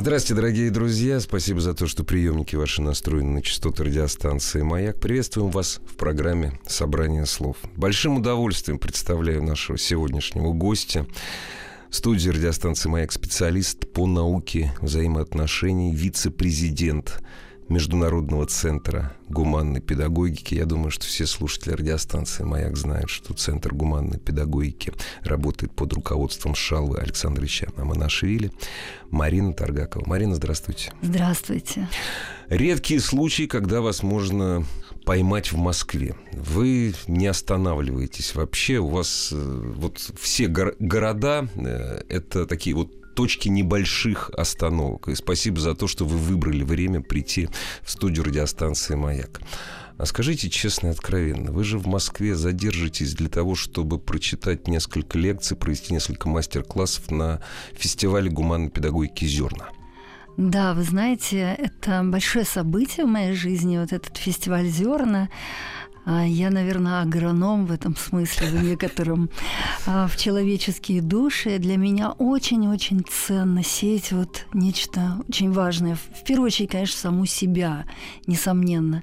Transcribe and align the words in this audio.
Здравствуйте, 0.00 0.40
дорогие 0.40 0.70
друзья. 0.70 1.20
Спасибо 1.20 1.60
за 1.60 1.74
то, 1.74 1.86
что 1.86 2.04
приемники 2.04 2.56
ваши 2.56 2.80
настроены 2.80 3.32
на 3.32 3.42
частоты 3.42 3.84
радиостанции 3.84 4.62
«Маяк». 4.62 4.98
Приветствуем 4.98 5.50
вас 5.50 5.78
в 5.86 5.96
программе 5.96 6.58
«Собрание 6.66 7.26
слов». 7.26 7.58
Большим 7.76 8.16
удовольствием 8.16 8.78
представляю 8.78 9.42
нашего 9.42 9.76
сегодняшнего 9.76 10.54
гостя. 10.54 11.06
В 11.90 11.96
студии 11.96 12.30
радиостанции 12.30 12.88
«Маяк» 12.88 13.12
специалист 13.12 13.92
по 13.92 14.06
науке 14.06 14.72
взаимоотношений, 14.80 15.94
вице-президент 15.94 17.22
Международного 17.70 18.46
центра 18.46 19.14
гуманной 19.28 19.80
педагогики. 19.80 20.54
Я 20.54 20.66
думаю, 20.66 20.90
что 20.90 21.06
все 21.06 21.24
слушатели 21.24 21.72
радиостанции 21.72 22.42
«Маяк» 22.42 22.76
знают, 22.76 23.08
что 23.08 23.32
Центр 23.32 23.72
гуманной 23.72 24.18
педагогики 24.18 24.92
работает 25.22 25.72
под 25.72 25.92
руководством 25.92 26.56
Шалвы 26.56 26.98
Александровича 26.98 27.68
Аманашвили. 27.76 28.50
Марина 29.10 29.52
Таргакова. 29.52 30.04
Марина, 30.04 30.34
здравствуйте. 30.34 30.92
Здравствуйте. 31.00 31.88
Редкие 32.48 32.98
случаи, 32.98 33.46
когда 33.46 33.80
вас 33.80 34.02
можно 34.02 34.64
поймать 35.04 35.52
в 35.52 35.56
Москве. 35.56 36.16
Вы 36.32 36.94
не 37.06 37.28
останавливаетесь 37.28 38.34
вообще. 38.34 38.78
У 38.78 38.88
вас 38.88 39.30
э, 39.32 39.72
вот 39.76 39.98
все 40.18 40.48
гор- 40.48 40.74
города 40.80 41.48
э, 41.54 42.02
это 42.08 42.46
такие 42.46 42.74
вот 42.74 42.99
точки 43.20 43.48
небольших 43.48 44.30
остановок. 44.30 45.08
И 45.08 45.14
спасибо 45.14 45.60
за 45.60 45.74
то, 45.74 45.86
что 45.86 46.06
вы 46.06 46.16
выбрали 46.16 46.62
время 46.62 47.02
прийти 47.02 47.50
в 47.82 47.90
студию 47.90 48.24
радиостанции 48.24 48.94
«Маяк». 48.94 49.42
А 49.98 50.06
скажите 50.06 50.48
честно 50.48 50.86
и 50.86 50.90
откровенно, 50.92 51.52
вы 51.52 51.62
же 51.62 51.76
в 51.76 51.86
Москве 51.86 52.34
задержитесь 52.34 53.12
для 53.12 53.28
того, 53.28 53.56
чтобы 53.56 53.98
прочитать 53.98 54.68
несколько 54.68 55.18
лекций, 55.18 55.54
провести 55.54 55.92
несколько 55.92 56.30
мастер-классов 56.30 57.10
на 57.10 57.42
фестивале 57.74 58.30
гуманной 58.30 58.70
педагогики 58.70 59.26
«Зерна». 59.26 59.68
Да, 60.38 60.72
вы 60.72 60.82
знаете, 60.82 61.54
это 61.58 62.00
большое 62.02 62.46
событие 62.46 63.04
в 63.04 63.10
моей 63.10 63.34
жизни, 63.34 63.76
вот 63.76 63.92
этот 63.92 64.16
фестиваль 64.16 64.66
«Зерна». 64.66 65.28
А, 66.04 66.24
я, 66.26 66.50
наверное, 66.50 67.02
агроном 67.02 67.66
в 67.66 67.72
этом 67.72 67.96
смысле, 68.08 68.48
в 68.48 68.62
некотором, 68.62 69.30
а, 69.86 70.06
в 70.06 70.16
человеческие 70.16 71.02
души. 71.02 71.58
Для 71.58 71.76
меня 71.76 72.12
очень-очень 72.12 73.04
ценно 73.08 73.62
сеять 73.62 74.12
вот 74.12 74.46
нечто 74.52 75.18
очень 75.28 75.52
важное. 75.52 75.96
В 75.96 76.24
первую 76.24 76.46
очередь, 76.46 76.70
конечно, 76.70 76.98
саму 76.98 77.26
себя, 77.26 77.86
несомненно. 78.26 79.02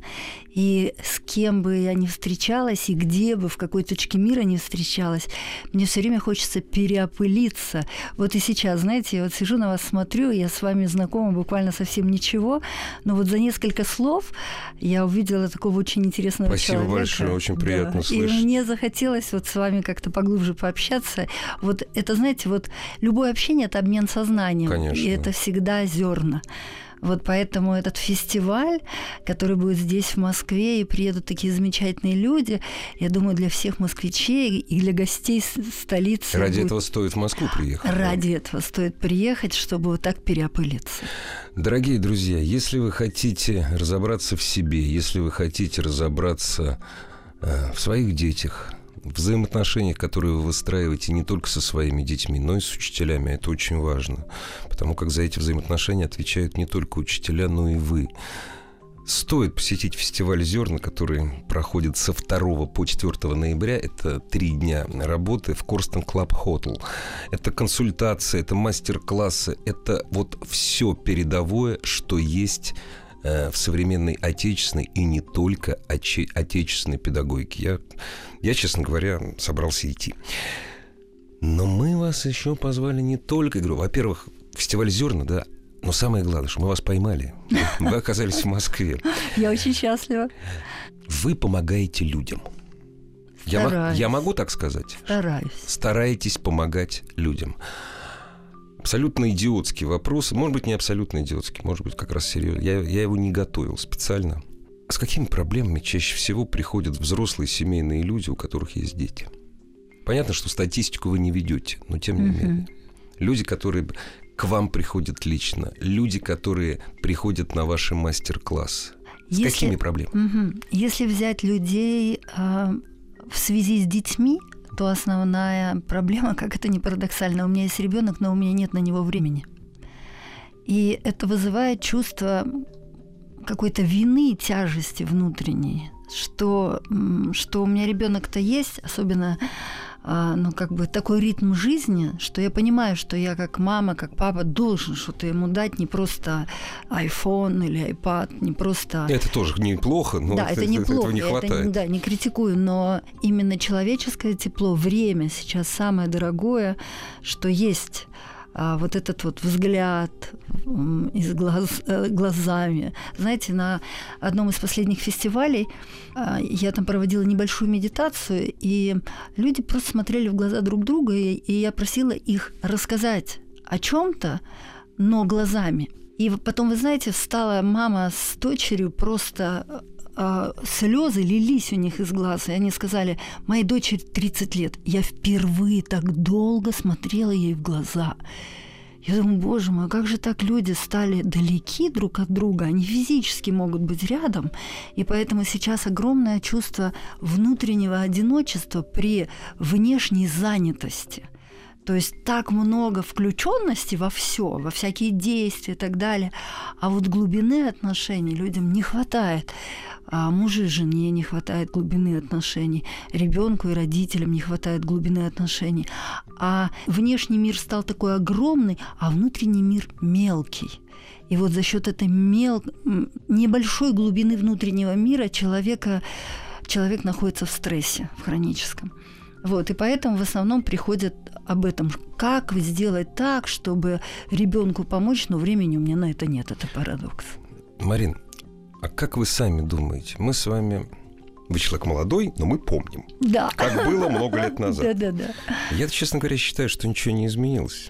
И 0.58 0.96
с 1.04 1.20
кем 1.20 1.62
бы 1.62 1.78
я 1.78 1.94
ни 1.94 2.08
встречалась, 2.08 2.90
и 2.90 2.96
где 2.96 3.36
бы, 3.36 3.48
в 3.48 3.58
какой 3.58 3.84
точке 3.84 4.18
мира 4.18 4.42
не 4.42 4.58
встречалась, 4.58 5.28
мне 5.72 5.86
все 5.86 6.00
время 6.02 6.20
хочется 6.20 6.62
переопылиться. 6.62 7.86
Вот 8.14 8.34
и 8.34 8.40
сейчас, 8.40 8.80
знаете, 8.80 9.18
я 9.18 9.24
вот 9.26 9.36
сижу 9.36 9.60
на 9.60 9.68
вас, 9.68 9.84
смотрю, 9.84 10.32
я 10.32 10.50
с 10.50 10.64
вами 10.64 10.88
знакома 10.88 11.32
буквально 11.32 11.72
совсем 11.72 12.10
ничего, 12.10 12.64
но 13.04 13.14
вот 13.14 13.28
за 13.28 13.38
несколько 13.38 13.84
слов 13.86 14.32
я 14.80 15.06
увидела 15.06 15.48
такого 15.48 15.78
очень 15.78 16.04
интересного 16.04 16.50
Спасибо 16.50 16.80
человека. 16.80 16.96
большое, 16.96 17.34
очень 17.34 17.56
приятно 17.56 18.00
да. 18.00 18.02
слышать. 18.02 18.42
И 18.42 18.44
мне 18.44 18.64
захотелось 18.64 19.32
вот 19.34 19.46
с 19.46 19.54
вами 19.54 19.82
как-то 19.82 20.10
поглубже 20.10 20.56
пообщаться. 20.56 21.28
Вот 21.62 21.84
это, 21.94 22.16
знаете, 22.16 22.50
вот 22.50 22.72
любое 23.00 23.30
общение– 23.30 23.66
это 23.68 23.78
обмен 23.78 24.08
сознанием. 24.08 24.72
Конечно. 24.72 25.00
И 25.00 25.08
это 25.08 25.32
всегда 25.34 25.86
зерна. 25.86 26.42
Вот 27.02 27.24
поэтому 27.24 27.74
этот 27.74 27.98
фестиваль, 27.98 28.80
который 29.26 29.56
будет 29.56 29.78
здесь, 29.78 30.06
в 30.06 30.18
Москве, 30.18 30.82
и 30.82 30.84
приедут 30.84 31.26
такие 31.26 31.54
замечательные 31.54 32.16
люди, 32.16 32.62
я 33.00 33.10
думаю, 33.10 33.36
для 33.36 33.50
всех 33.50 33.80
москвичей 33.80 34.60
и 34.60 34.80
для 34.80 34.94
гостей 34.94 35.42
столицы. 35.42 36.38
Ради 36.38 36.56
будет... 36.56 36.66
этого 36.66 36.80
стоит 36.80 37.14
в 37.14 37.18
Москву 37.18 37.48
приехать. 37.54 37.92
Ради 37.92 38.32
да? 38.32 38.38
этого 38.38 38.62
стоит 38.62 38.98
приехать, 38.98 39.54
чтобы 39.54 39.92
вот 39.92 40.02
так 40.02 40.24
переопылиться. 40.24 41.04
Дорогие 41.56 42.00
друзья, 42.00 42.40
если 42.40 42.80
вы 42.80 42.92
хотите 42.92 43.68
разобраться 43.72 44.36
в 44.36 44.44
себе, 44.44 44.82
если 44.82 45.20
вы 45.20 45.32
хотите 45.32 45.82
разобраться 45.82 46.80
э, 47.42 47.72
в 47.74 47.80
своих 47.80 48.16
детях, 48.16 48.74
взаимоотношениях, 49.16 49.98
которые 49.98 50.34
вы 50.34 50.42
выстраиваете 50.42 51.14
не 51.14 51.24
только 51.24 51.50
со 51.50 51.62
своими 51.62 52.04
детьми, 52.04 52.40
но 52.40 52.58
и 52.58 52.60
с 52.60 52.72
учителями. 52.74 53.32
Это 53.32 53.50
очень 53.50 53.78
важно, 53.78 54.26
потому 54.70 54.96
как 54.96 55.10
за 55.12 55.24
эти 55.24 55.40
взаимоотношения 55.40 56.06
отвечают 56.06 56.58
не 56.58 56.66
только 56.66 57.00
учителя, 57.00 57.48
но 57.48 57.70
и 57.70 57.76
вы. 57.76 58.08
Стоит 59.06 59.56
посетить 59.56 59.96
фестиваль 59.96 60.44
«Зерна», 60.44 60.80
который 60.80 61.30
проходит 61.48 61.96
со 61.96 62.12
2 62.12 62.66
по 62.66 62.86
4 62.86 63.36
ноября. 63.36 63.78
Это 63.78 64.20
три 64.20 64.52
дня 64.52 64.86
работы 64.86 65.54
в 65.54 65.64
Korston 65.64 66.02
Club 66.02 66.34
Hotel. 66.34 66.82
Это 67.32 67.52
консультация, 67.52 68.42
это 68.42 68.54
мастер-классы, 68.54 69.58
это 69.66 70.06
вот 70.12 70.38
все 70.46 70.94
передовое, 70.94 71.80
что 71.84 72.18
есть 72.18 72.76
в 73.24 73.54
современной 73.54 74.14
отечественной 74.22 74.90
и 74.94 75.04
не 75.04 75.22
только 75.22 75.80
отечественной 75.88 76.98
педагогике. 76.98 77.64
Я, 77.64 77.80
я, 78.42 78.54
честно 78.54 78.84
говоря, 78.84 79.20
собрался 79.38 79.92
идти. 79.92 80.16
Но 81.42 81.66
мы 81.66 81.98
вас 81.98 82.26
еще 82.26 82.56
позвали 82.56 83.02
не 83.02 83.18
только, 83.18 83.60
говорю, 83.60 83.76
во-первых, 83.76 84.28
фестиваль 84.56 84.90
«Зерна», 84.90 85.24
да, 85.24 85.46
но 85.84 85.92
самое 85.92 86.24
главное, 86.24 86.50
что 86.50 86.62
мы 86.62 86.68
вас 86.68 86.82
поймали. 86.82 87.34
Вы 87.80 87.96
оказались 87.96 88.44
в 88.44 88.46
Москве. 88.46 89.00
Я 89.36 89.52
очень 89.52 89.74
счастлива. 89.74 90.28
Вы 91.08 91.36
помогаете 91.36 92.04
людям. 92.04 92.42
Я, 93.46 93.94
я 93.94 94.10
могу 94.10 94.34
так 94.34 94.50
сказать? 94.50 94.98
Стараюсь. 95.06 95.52
Стараетесь 95.66 96.38
помогать 96.38 97.04
людям 97.16 97.56
абсолютно 98.88 99.30
идиотский 99.32 99.86
вопрос. 99.86 100.32
Может 100.32 100.54
быть, 100.54 100.66
не 100.66 100.72
абсолютно 100.72 101.22
идиотский, 101.22 101.60
может 101.66 101.84
быть, 101.84 101.98
как 101.98 102.14
раз 102.14 102.26
серьезно. 102.26 102.62
Я, 102.62 102.80
я 102.80 103.02
его 103.02 103.18
не 103.18 103.32
готовил 103.32 103.78
специально. 103.78 104.42
С 104.90 104.98
какими 104.98 105.26
проблемами 105.26 105.80
чаще 105.80 106.16
всего 106.16 106.46
приходят 106.46 106.98
взрослые 106.98 107.48
семейные 107.48 108.04
люди, 108.04 108.30
у 108.30 108.36
которых 108.36 108.76
есть 108.76 108.98
дети? 108.98 109.28
Понятно, 110.06 110.34
что 110.34 110.48
статистику 110.48 111.10
вы 111.10 111.20
не 111.20 111.32
ведете, 111.32 111.78
но 111.90 111.98
тем 111.98 112.16
не 112.16 112.30
менее. 112.30 112.68
Люди, 113.20 113.44
которые 113.44 113.88
к 114.38 114.46
вам 114.46 114.70
приходят 114.70 115.26
лично, 115.26 115.74
люди, 115.82 116.20
которые 116.20 116.80
приходят 117.02 117.56
на 117.56 117.66
ваши 117.66 117.96
мастер-классы. 117.96 118.94
С 119.30 119.38
Если, 119.38 119.50
какими 119.50 119.76
проблемами? 119.76 120.26
Угу. 120.26 120.60
Если 120.72 121.06
взять 121.06 121.44
людей 121.44 122.22
э, 122.38 122.74
в 123.30 123.38
связи 123.38 123.84
с 123.84 123.88
детьми, 123.88 124.40
то 124.78 124.88
основная 124.88 125.82
проблема, 125.82 126.36
как 126.36 126.56
это 126.56 126.70
не 126.70 126.80
парадоксально, 126.80 127.46
у 127.46 127.48
меня 127.50 127.64
есть 127.64 127.80
ребенок, 127.80 128.20
но 128.22 128.32
у 128.32 128.36
меня 128.36 128.54
нет 128.54 128.74
на 128.74 128.78
него 128.78 129.04
времени. 129.04 129.46
И 130.66 131.00
это 131.04 131.28
вызывает 131.28 131.82
чувство 131.82 132.46
какой-то 133.48 133.82
вины, 133.82 134.36
тяжести 134.36 135.04
внутренней, 135.04 135.92
что, 136.14 136.82
что 137.32 137.64
у 137.64 137.66
меня 137.66 137.88
ребенок-то 137.88 138.40
есть, 138.40 138.80
особенно 138.84 139.38
ну, 140.08 140.54
как 140.54 140.72
бы 140.72 140.88
такой 140.88 141.20
ритм 141.20 141.54
жизни, 141.54 142.14
что 142.18 142.42
я 142.42 142.50
понимаю, 142.50 142.96
что 142.96 143.18
я 143.18 143.36
как 143.36 143.60
мама, 143.60 143.94
как 143.94 144.16
папа 144.16 144.46
должен 144.46 144.96
что-то 144.96 145.28
ему 145.28 145.50
дать, 145.50 145.80
не 145.80 145.86
просто 145.86 146.48
iPhone 146.90 147.66
или 147.66 147.90
iPad, 147.90 148.38
не 148.40 148.54
просто... 148.54 149.06
Это 149.10 149.30
тоже 149.30 149.56
неплохо, 149.58 150.20
но 150.20 150.38
да, 150.38 150.48
это, 150.48 150.62
это 150.62 150.72
неплохо, 150.72 151.10
этого 151.10 151.12
не 151.12 151.22
хватает. 151.22 151.54
Это, 151.54 151.70
да, 151.72 151.88
не 151.88 152.00
критикую, 152.00 152.58
но 152.58 153.02
именно 153.22 153.60
человеческое 153.60 154.34
тепло, 154.36 154.76
время 154.76 155.30
сейчас 155.30 155.68
самое 155.68 156.08
дорогое, 156.08 156.78
что 157.22 157.50
есть 157.50 158.08
а, 158.14 158.37
вот 158.58 158.96
этот 158.96 159.24
вот 159.24 159.44
взгляд 159.44 160.12
из 161.14 161.34
глаз, 161.34 161.82
э, 161.86 162.08
глазами. 162.10 162.94
Знаете, 163.18 163.54
на 163.54 163.82
одном 164.20 164.50
из 164.50 164.60
последних 164.60 165.00
фестивалей 165.00 165.68
а, 166.16 166.40
я 166.42 166.72
там 166.72 166.86
проводила 166.86 167.22
небольшую 167.22 167.70
медитацию, 167.70 168.52
и 168.60 168.96
люди 169.36 169.62
просто 169.62 169.92
смотрели 169.92 170.30
в 170.30 170.36
глаза 170.36 170.62
друг 170.62 170.84
друга, 170.84 171.14
и, 171.14 171.54
я 171.54 171.72
просила 171.72 172.12
их 172.12 172.54
рассказать 172.62 173.40
о 173.66 173.80
чем-то, 173.80 174.42
но 174.98 175.26
глазами. 175.26 175.90
И 176.18 176.30
потом, 176.30 176.70
вы 176.70 176.76
знаете, 176.76 177.12
встала 177.12 177.62
мама 177.62 178.10
с 178.10 178.36
дочерью 178.38 178.90
просто 178.90 179.84
э, 180.18 180.52
слезы 180.64 181.22
лились 181.22 181.72
у 181.72 181.76
них 181.76 182.00
из 182.00 182.12
глаз, 182.12 182.50
и 182.50 182.52
они 182.52 182.72
сказали, 182.72 183.18
моей 183.46 183.64
дочери 183.64 184.00
30 184.00 184.56
лет, 184.56 184.80
я 184.86 185.02
впервые 185.02 185.82
так 185.82 186.12
долго 186.12 186.72
смотрела 186.72 187.32
ей 187.32 187.54
в 187.54 187.62
глаза. 187.62 188.16
Я 189.04 189.16
думаю, 189.16 189.38
боже 189.38 189.72
мой, 189.72 189.88
как 189.88 190.06
же 190.06 190.18
так 190.18 190.44
люди 190.44 190.74
стали 190.74 191.22
далеки 191.22 191.90
друг 191.90 192.20
от 192.20 192.30
друга, 192.30 192.66
они 192.66 192.84
физически 192.84 193.52
могут 193.52 193.82
быть 193.82 194.04
рядом, 194.04 194.52
и 194.98 195.06
поэтому 195.06 195.46
сейчас 195.46 195.88
огромное 195.88 196.42
чувство 196.42 196.94
внутреннего 197.22 198.02
одиночества 198.02 198.82
при 198.82 199.30
внешней 199.60 200.28
занятости– 200.28 201.30
то 201.88 201.96
есть 201.96 202.22
так 202.26 202.52
много 202.52 203.02
включенности 203.02 203.96
во 203.96 204.10
все, 204.10 204.50
во 204.50 204.70
всякие 204.72 205.12
действия 205.12 205.74
и 205.74 205.78
так 205.78 205.96
далее. 205.96 206.34
А 206.82 206.90
вот 206.90 207.08
глубины 207.08 207.66
отношений 207.70 208.36
людям 208.36 208.74
не 208.74 208.82
хватает. 208.82 209.54
А 210.06 210.30
мужу 210.30 210.64
и 210.64 210.68
жене 210.68 211.12
не 211.12 211.24
хватает 211.24 211.72
глубины 211.72 212.18
отношений, 212.18 212.84
ребенку 213.14 213.70
и 213.70 213.74
родителям 213.74 214.34
не 214.34 214.42
хватает 214.42 214.84
глубины 214.84 215.28
отношений. 215.28 215.88
А 216.38 216.72
внешний 216.88 217.38
мир 217.38 217.58
стал 217.58 217.84
такой 217.84 218.16
огромный, 218.16 218.78
а 219.00 219.10
внутренний 219.10 219.62
мир 219.62 219.88
мелкий. 220.02 220.82
И 221.30 221.38
вот 221.38 221.52
за 221.52 221.62
счет 221.62 221.88
этой 221.88 222.10
мел... 222.10 222.66
небольшой 223.30 223.94
глубины 223.94 224.36
внутреннего 224.36 224.94
мира 224.94 225.30
человека, 225.30 226.02
человек 226.66 227.06
находится 227.06 227.46
в 227.46 227.50
стрессе, 227.50 228.10
в 228.18 228.24
хроническом. 228.24 228.92
Вот, 229.44 229.70
и 229.70 229.74
поэтому 229.74 230.18
в 230.18 230.22
основном 230.22 230.64
приходят 230.64 231.16
об 231.46 231.66
этом. 231.66 231.92
Как 232.18 232.54
сделать 232.54 233.16
так, 233.16 233.48
чтобы 233.48 234.02
ребенку 234.32 234.84
помочь, 234.84 235.30
но 235.30 235.38
времени 235.38 235.78
у 235.78 235.80
меня 235.80 235.96
на 235.96 236.12
это 236.12 236.26
нет. 236.26 236.52
Это 236.52 236.68
парадокс. 236.74 237.26
Марин, 237.80 238.18
а 238.82 238.90
как 238.90 239.18
вы 239.18 239.26
сами 239.26 239.62
думаете? 239.62 240.16
Мы 240.20 240.34
с 240.34 240.46
вами 240.46 240.88
вы 241.50 241.60
человек 241.60 241.86
молодой, 241.86 242.34
но 242.38 242.46
мы 242.46 242.60
помним. 242.60 243.06
Да. 243.22 243.50
Как 243.56 243.86
было 243.86 244.10
много 244.10 244.38
лет 244.42 244.60
назад. 244.60 244.98
Да, 244.98 245.12
да, 245.12 245.18
да. 245.48 245.56
Я, 245.72 245.88
честно 245.88 246.20
говоря, 246.20 246.38
считаю, 246.38 246.68
что 246.68 246.88
ничего 246.88 247.16
не 247.16 247.26
изменилось. 247.28 247.90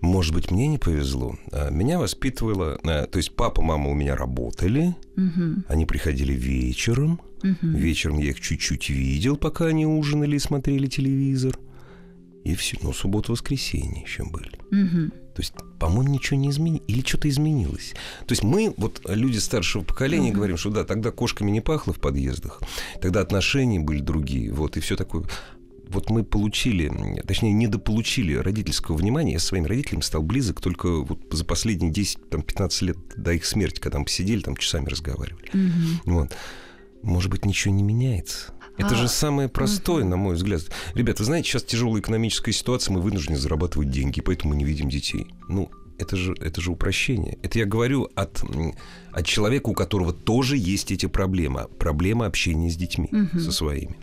Может 0.00 0.34
быть, 0.34 0.50
мне 0.50 0.66
не 0.66 0.78
повезло. 0.78 1.36
А, 1.52 1.70
меня 1.70 1.98
воспитывала... 2.00 2.76
А, 2.82 3.06
то 3.06 3.18
есть 3.18 3.36
папа, 3.36 3.62
мама 3.62 3.88
у 3.88 3.94
меня 3.94 4.16
работали. 4.16 4.96
Угу. 5.16 5.64
Они 5.68 5.86
приходили 5.86 6.32
вечером. 6.32 7.20
Угу. 7.42 7.56
Вечером 7.62 8.18
я 8.18 8.30
их 8.30 8.40
чуть-чуть 8.40 8.88
видел, 8.90 9.36
пока 9.36 9.66
они 9.66 9.86
ужинали 9.86 10.36
и 10.36 10.38
смотрели 10.38 10.86
телевизор. 10.86 11.58
И 12.44 12.54
все. 12.54 12.76
Ну, 12.82 12.92
суббота-воскресенье 12.92 14.02
еще 14.02 14.24
были. 14.24 14.52
Угу. 14.70 15.12
То 15.34 15.40
есть, 15.40 15.54
по-моему, 15.78 16.12
ничего 16.12 16.38
не 16.38 16.50
изменилось. 16.50 16.84
Или 16.88 17.02
что-то 17.02 17.28
изменилось. 17.28 17.94
То 18.26 18.32
есть 18.32 18.42
мы, 18.42 18.74
вот 18.76 19.00
люди 19.08 19.38
старшего 19.38 19.82
поколения, 19.82 20.30
угу. 20.30 20.38
говорим, 20.38 20.56
что 20.56 20.70
да, 20.70 20.84
тогда 20.84 21.10
кошками 21.10 21.50
не 21.50 21.60
пахло 21.60 21.92
в 21.92 22.00
подъездах, 22.00 22.60
тогда 23.00 23.20
отношения 23.20 23.80
были 23.80 24.00
другие, 24.00 24.52
вот, 24.52 24.76
и 24.76 24.80
все 24.80 24.96
такое. 24.96 25.24
Вот 25.88 26.08
мы 26.08 26.24
получили, 26.24 26.90
точнее, 27.26 27.52
недополучили 27.52 28.34
родительского 28.34 28.96
внимания. 28.96 29.34
Я 29.34 29.38
со 29.38 29.48
своими 29.48 29.66
родителями 29.66 30.00
стал 30.00 30.22
близок 30.22 30.60
только 30.60 30.88
вот 30.88 31.20
за 31.30 31.44
последние 31.44 31.92
10-15 31.92 32.84
лет 32.84 32.96
до 33.14 33.32
их 33.32 33.44
смерти, 33.44 33.78
когда 33.78 33.98
мы 33.98 34.06
посидели, 34.06 34.40
там 34.40 34.56
часами 34.56 34.88
разговаривали. 34.88 35.50
Угу. 35.52 36.12
Вот. 36.12 36.32
Может 37.02 37.30
быть, 37.30 37.44
ничего 37.44 37.74
не 37.74 37.82
меняется. 37.82 38.52
Это 38.78 38.94
а, 38.94 38.94
же 38.94 39.08
самое 39.08 39.48
простое, 39.48 40.02
угу. 40.02 40.10
на 40.10 40.16
мой 40.16 40.34
взгляд. 40.34 40.62
Ребята, 40.94 41.22
вы 41.22 41.26
знаете, 41.26 41.48
сейчас 41.48 41.62
тяжелая 41.64 42.00
экономическая 42.00 42.52
ситуация, 42.52 42.92
мы 42.92 43.00
вынуждены 43.00 43.36
зарабатывать 43.36 43.90
деньги, 43.90 44.20
поэтому 44.20 44.50
мы 44.54 44.56
не 44.56 44.64
видим 44.64 44.88
детей. 44.88 45.26
Ну, 45.48 45.70
это 45.98 46.16
же, 46.16 46.34
это 46.40 46.60
же 46.60 46.70
упрощение. 46.70 47.38
Это 47.42 47.58
я 47.58 47.66
говорю 47.66 48.08
от, 48.14 48.42
от 49.12 49.26
человека, 49.26 49.68
у 49.68 49.74
которого 49.74 50.12
тоже 50.12 50.56
есть 50.56 50.90
эти 50.92 51.06
проблемы. 51.06 51.66
Проблема 51.78 52.26
общения 52.26 52.70
с 52.70 52.76
детьми, 52.76 53.08
угу. 53.12 53.38
со 53.38 53.52
своими. 53.52 53.96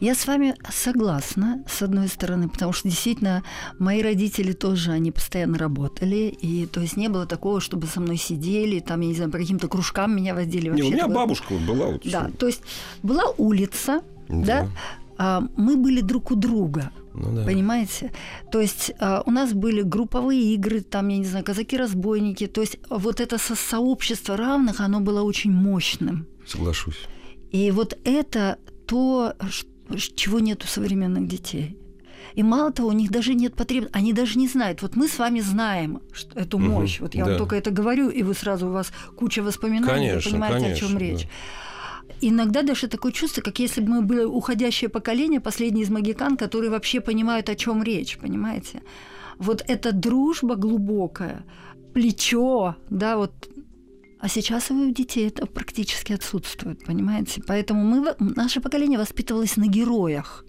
Я 0.00 0.14
с 0.14 0.26
вами 0.26 0.54
согласна, 0.70 1.64
с 1.68 1.82
одной 1.82 2.08
стороны, 2.08 2.48
потому 2.48 2.72
что 2.72 2.88
действительно 2.88 3.42
мои 3.78 4.02
родители 4.02 4.52
тоже, 4.52 4.92
они 4.92 5.10
постоянно 5.10 5.58
работали, 5.58 6.36
и 6.40 6.66
то 6.66 6.80
есть 6.80 6.96
не 6.96 7.08
было 7.08 7.26
такого, 7.26 7.60
чтобы 7.60 7.86
со 7.86 8.00
мной 8.00 8.16
сидели, 8.16 8.80
там, 8.80 9.00
я 9.00 9.08
не 9.08 9.14
знаю, 9.14 9.30
по 9.30 9.38
каким-то 9.38 9.68
кружкам 9.68 10.16
меня 10.16 10.34
водили. 10.34 10.68
Не, 10.70 10.82
у 10.82 10.86
меня 10.86 10.98
такое... 10.98 11.14
бабушка 11.14 11.54
была. 11.54 11.86
Вот 11.86 12.02
да, 12.04 12.30
то 12.38 12.46
есть 12.46 12.62
была 13.02 13.24
улица, 13.36 14.02
да, 14.28 14.44
да? 14.44 14.68
А, 15.16 15.42
мы 15.56 15.76
были 15.76 16.00
друг 16.00 16.30
у 16.30 16.34
друга. 16.34 16.90
Ну, 17.14 17.32
да. 17.32 17.44
Понимаете? 17.44 18.12
То 18.50 18.60
есть 18.60 18.92
а, 18.98 19.22
у 19.24 19.30
нас 19.30 19.52
были 19.52 19.82
групповые 19.82 20.54
игры, 20.54 20.80
там, 20.80 21.08
я 21.08 21.18
не 21.18 21.24
знаю, 21.24 21.44
казаки-разбойники. 21.44 22.46
То 22.46 22.60
есть 22.60 22.78
вот 22.90 23.20
это 23.20 23.38
со 23.38 23.54
сообщество 23.54 24.36
равных, 24.36 24.80
оно 24.80 25.00
было 25.00 25.22
очень 25.22 25.52
мощным. 25.52 26.26
Соглашусь. 26.46 26.98
И 27.52 27.70
вот 27.70 27.96
это 28.04 28.58
то, 28.86 29.34
чего 30.16 30.40
нет 30.40 30.64
у 30.64 30.66
современных 30.66 31.28
детей. 31.28 31.78
И 32.34 32.42
мало 32.42 32.72
того, 32.72 32.88
у 32.88 32.92
них 32.92 33.10
даже 33.10 33.34
нет 33.34 33.54
потребности, 33.54 33.96
они 33.96 34.12
даже 34.12 34.38
не 34.38 34.48
знают. 34.48 34.82
Вот 34.82 34.96
мы 34.96 35.06
с 35.06 35.18
вами 35.18 35.40
знаем 35.40 36.00
что, 36.12 36.38
эту 36.38 36.58
мощь. 36.58 36.96
Угу, 36.96 37.04
вот 37.04 37.14
я 37.14 37.24
да. 37.24 37.30
вам 37.30 37.38
только 37.38 37.54
это 37.54 37.70
говорю, 37.70 38.08
и 38.08 38.22
вы 38.24 38.34
сразу 38.34 38.66
у 38.66 38.72
вас 38.72 38.92
куча 39.16 39.40
воспоминаний, 39.40 40.08
конечно, 40.08 40.30
вы 40.30 40.30
понимаете, 40.32 40.64
конечно, 40.64 40.86
о 40.86 40.88
чем 40.88 40.98
речь. 40.98 41.22
Да. 41.22 41.28
Иногда 42.20 42.62
даже 42.62 42.88
такое 42.88 43.12
чувство, 43.12 43.42
как 43.42 43.58
если 43.58 43.80
бы 43.80 43.88
мы 43.90 44.02
были 44.02 44.24
уходящее 44.24 44.88
поколение, 44.88 45.40
последний 45.40 45.82
из 45.82 45.90
магикан, 45.90 46.36
которые 46.36 46.70
вообще 46.70 47.00
понимают, 47.00 47.48
о 47.48 47.54
чем 47.54 47.82
речь, 47.82 48.18
понимаете? 48.18 48.82
Вот 49.38 49.64
эта 49.66 49.92
дружба 49.92 50.56
глубокая, 50.56 51.44
плечо, 51.92 52.76
да, 52.88 53.16
вот 53.16 53.50
а 54.24 54.28
сейчас 54.28 54.70
у 54.70 54.90
детей 54.90 55.28
это 55.28 55.44
практически 55.44 56.14
отсутствует, 56.14 56.82
понимаете? 56.86 57.42
Поэтому 57.46 57.84
мы, 57.84 58.14
наше 58.18 58.62
поколение 58.62 58.98
воспитывалось 58.98 59.58
на 59.58 59.66
героях. 59.66 60.46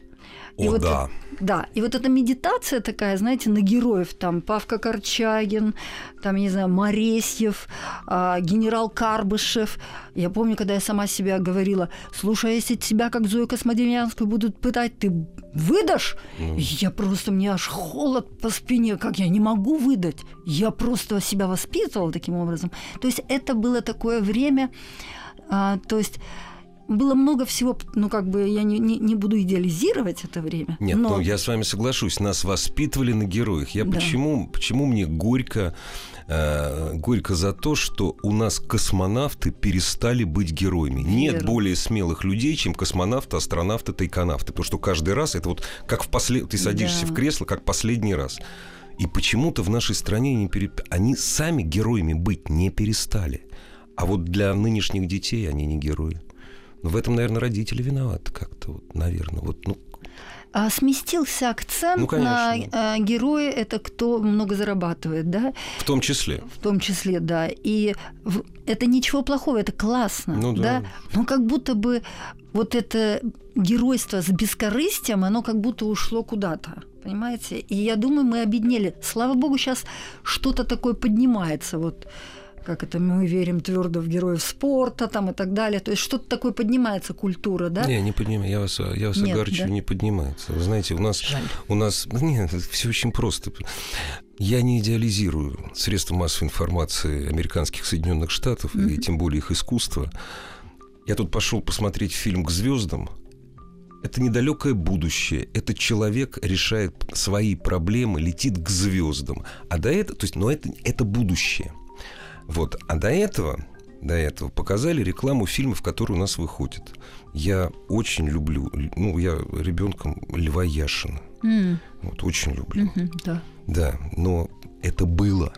И 0.58 0.68
О, 0.68 0.72
вот, 0.72 0.82
да. 0.82 1.10
Да, 1.42 1.66
и 1.74 1.82
вот 1.82 1.96
эта 1.96 2.08
медитация 2.08 2.80
такая, 2.80 3.18
знаете, 3.18 3.50
на 3.50 3.60
героев, 3.60 4.14
там 4.14 4.42
Павка 4.42 4.78
Корчагин, 4.78 5.76
там, 6.24 6.38
не 6.38 6.50
знаю, 6.50 6.70
Моресьев, 6.70 7.68
э, 8.08 8.38
генерал 8.40 8.90
Карбышев. 8.90 9.78
Я 10.16 10.30
помню, 10.30 10.56
когда 10.56 10.76
я 10.76 10.80
сама 10.80 11.08
себя 11.08 11.40
говорила, 11.40 11.90
слушай, 12.14 12.52
а 12.52 12.54
если 12.54 12.76
тебя, 12.76 13.10
как 13.10 13.28
Зою 13.28 13.48
Космодемьянскую, 13.48 14.28
будут 14.28 14.62
пытать, 14.62 14.98
ты 14.98 15.12
выдашь? 15.54 16.16
Mm. 16.40 16.56
Я 16.58 16.90
просто, 16.90 17.34
мне 17.34 17.52
аж 17.52 17.68
холод 17.68 18.40
по 18.40 18.50
спине, 18.50 18.96
как 18.96 19.20
я 19.20 19.28
не 19.28 19.42
могу 19.42 19.78
выдать. 19.78 20.20
Я 20.46 20.72
просто 20.72 21.20
себя 21.20 21.48
воспитывала 21.48 22.14
таким 22.14 22.36
образом. 22.36 22.72
То 23.02 23.08
есть 23.08 23.22
это 23.28 23.56
было 23.56 23.82
такое 23.82 24.22
время, 24.22 24.70
э, 25.52 25.78
то 25.86 25.98
есть 25.98 26.20
было 26.88 27.16
много 27.16 27.46
всего, 27.46 27.78
ну 27.94 28.10
как 28.10 28.30
бы 28.30 28.48
я 28.48 28.64
не, 28.64 28.80
не, 28.80 28.98
не 28.98 29.16
буду 29.16 29.40
идеализировать 29.42 30.24
это 30.24 30.42
время. 30.42 30.78
Нет, 30.80 30.98
но... 30.98 31.10
ну 31.10 31.20
я 31.20 31.38
с 31.38 31.48
вами 31.48 31.64
соглашусь, 31.64 32.20
нас 32.20 32.44
воспитывали 32.44 33.14
на 33.14 33.24
героях. 33.24 33.70
Я 33.72 33.86
да. 33.86 33.92
почему, 33.92 34.48
почему 34.48 34.86
мне 34.86 35.06
горько, 35.06 35.76
э, 36.28 36.94
горько 36.94 37.36
за 37.36 37.54
то, 37.54 37.76
что 37.76 38.16
у 38.22 38.32
нас 38.32 38.60
космонавты 38.60 39.52
перестали 39.52 40.24
быть 40.24 40.52
героями. 40.52 41.02
Верно. 41.02 41.16
Нет 41.16 41.46
более 41.46 41.76
смелых 41.76 42.24
людей, 42.24 42.56
чем 42.56 42.74
космонавты, 42.74 43.38
астронавты, 43.38 43.94
тайконавты, 43.94 44.48
потому 44.48 44.66
что 44.66 44.78
каждый 44.78 45.14
раз 45.14 45.36
это 45.36 45.50
вот 45.50 45.64
как 45.88 46.04
в 46.04 46.10
послед... 46.10 46.50
ты 46.50 46.58
садишься 46.58 47.06
да. 47.06 47.12
в 47.12 47.16
кресло, 47.16 47.46
как 47.46 47.66
последний 47.66 48.16
раз. 48.16 48.38
И 48.98 49.08
почему-то 49.08 49.62
в 49.62 49.70
нашей 49.70 49.96
стране 49.96 50.36
не 50.36 50.48
пере... 50.48 50.72
они 50.90 51.16
сами 51.16 51.64
героями 51.64 52.14
быть 52.14 52.50
не 52.50 52.70
перестали. 52.70 53.48
А 53.98 54.06
вот 54.06 54.26
для 54.26 54.54
нынешних 54.54 55.08
детей 55.08 55.50
они 55.50 55.66
не 55.66 55.78
герои. 55.78 56.22
Но 56.86 56.92
в 56.92 56.98
этом, 56.98 57.16
наверное, 57.16 57.42
родители 57.42 57.82
виноваты 57.82 58.32
как-то, 58.32 58.74
вот, 58.74 58.94
наверное. 58.94 59.42
Вот, 59.42 59.66
ну, 59.66 59.76
а 60.54 60.70
сместился 60.70 61.50
акцент 61.50 62.12
ну, 62.12 62.18
на 62.20 62.56
э, 62.56 63.00
героя, 63.00 63.50
это 63.50 63.80
кто 63.80 64.20
много 64.20 64.54
зарабатывает, 64.54 65.32
да? 65.32 65.54
В 65.80 65.84
том 65.84 66.00
числе. 66.00 66.44
В 66.56 66.60
том 66.60 66.80
числе, 66.80 67.20
да. 67.20 67.48
И 67.48 67.96
в, 68.24 68.44
это 68.68 68.86
ничего 68.86 69.24
плохого, 69.24 69.58
это 69.58 69.72
классно, 69.72 70.36
ну, 70.36 70.54
да. 70.54 70.62
да. 70.62 70.84
Но 71.16 71.26
как 71.26 71.44
будто 71.48 71.74
бы 71.74 72.04
вот 72.54 72.76
это 72.76 73.20
геройство 73.56 74.22
с 74.22 74.30
бескорыстием, 74.30 75.24
оно 75.24 75.42
как 75.42 75.60
будто 75.60 75.86
ушло 75.88 76.24
куда-то. 76.24 76.84
Понимаете? 77.04 77.58
И 77.58 77.76
я 77.76 77.96
думаю, 77.96 78.26
мы 78.26 78.42
обеднели. 78.42 78.94
Слава 79.02 79.34
богу, 79.34 79.58
сейчас 79.58 79.86
что-то 80.24 80.64
такое 80.64 80.94
поднимается. 80.94 81.80
Вот 81.80 82.08
как 82.66 82.84
это 82.84 83.00
мы 83.00 83.26
верим 83.26 83.62
твердо 83.62 84.00
в 84.02 84.08
героев 84.08 84.44
спорта 84.44 85.08
там 85.08 85.30
и 85.30 85.34
так 85.34 85.54
далее. 85.54 85.80
То 85.80 85.92
есть 85.92 86.04
что-то 86.04 86.28
такое 86.28 86.52
поднимается 86.52 87.14
культура, 87.14 87.70
да? 87.70 87.86
Не, 87.86 88.02
не 88.02 88.12
поднимается. 88.12 88.50
Я 88.50 88.60
вас, 88.60 88.80
я 88.80 89.08
вас 89.08 89.18
Нет, 89.18 89.36
огорчу, 89.36 89.64
да? 89.64 89.70
не 89.70 89.82
поднимается. 89.82 90.52
Вы 90.52 90.62
знаете, 90.62 90.96
у 90.96 91.00
нас, 91.00 91.20
Жаль. 91.20 91.44
у 91.68 91.76
нас, 91.76 92.08
нет, 92.12 92.52
все 92.52 92.90
очень 92.90 93.12
просто. 93.12 93.52
Я 94.38 94.62
не 94.62 94.80
идеализирую 94.80 95.72
средства 95.76 96.16
массовой 96.16 96.48
информации 96.48 97.30
американских 97.30 97.86
Соединенных 97.86 98.32
Штатов 98.32 98.76
mm-hmm. 98.76 98.92
и 98.92 98.98
тем 98.98 99.18
более 99.18 99.38
их 99.38 99.52
искусство. 99.52 100.12
Я 101.08 101.16
тут 101.16 101.32
пошел 101.32 101.62
посмотреть 101.62 102.14
фильм 102.14 102.44
к 102.44 102.52
звездам. 102.52 103.10
Это 104.04 104.22
недалекое 104.22 104.74
будущее. 104.74 105.48
Этот 105.54 105.78
человек 105.80 106.38
решает 106.44 106.94
свои 107.14 107.56
проблемы, 107.56 108.20
летит 108.20 108.58
к 108.58 108.70
звездам. 108.70 109.46
А 109.70 109.78
до 109.78 109.90
этого, 109.90 110.18
то 110.18 110.26
есть, 110.26 110.36
но 110.36 110.52
это, 110.52 110.70
это 110.84 111.04
будущее. 111.04 111.72
Вот. 112.48 112.80
А 112.88 112.96
до 112.96 113.10
этого, 113.10 113.60
до 114.02 114.14
этого 114.14 114.50
показали 114.50 115.04
рекламу 115.04 115.46
фильмов, 115.46 115.82
которые 115.82 116.18
у 116.18 116.20
нас 116.20 116.38
выходят. 116.38 116.94
Я 117.34 117.72
очень 117.90 118.28
люблю, 118.28 118.72
ну, 118.96 119.18
я 119.18 119.34
ребенком 119.34 120.22
Льва 120.34 120.64
Яшина. 120.64 121.20
Mm. 121.44 121.78
Вот, 122.02 122.24
очень 122.24 122.54
люблю. 122.54 122.92
Mm-hmm, 122.96 123.12
да. 123.26 123.42
Да, 123.68 124.00
но 124.16 124.50
это 124.82 125.06
было. 125.06 125.54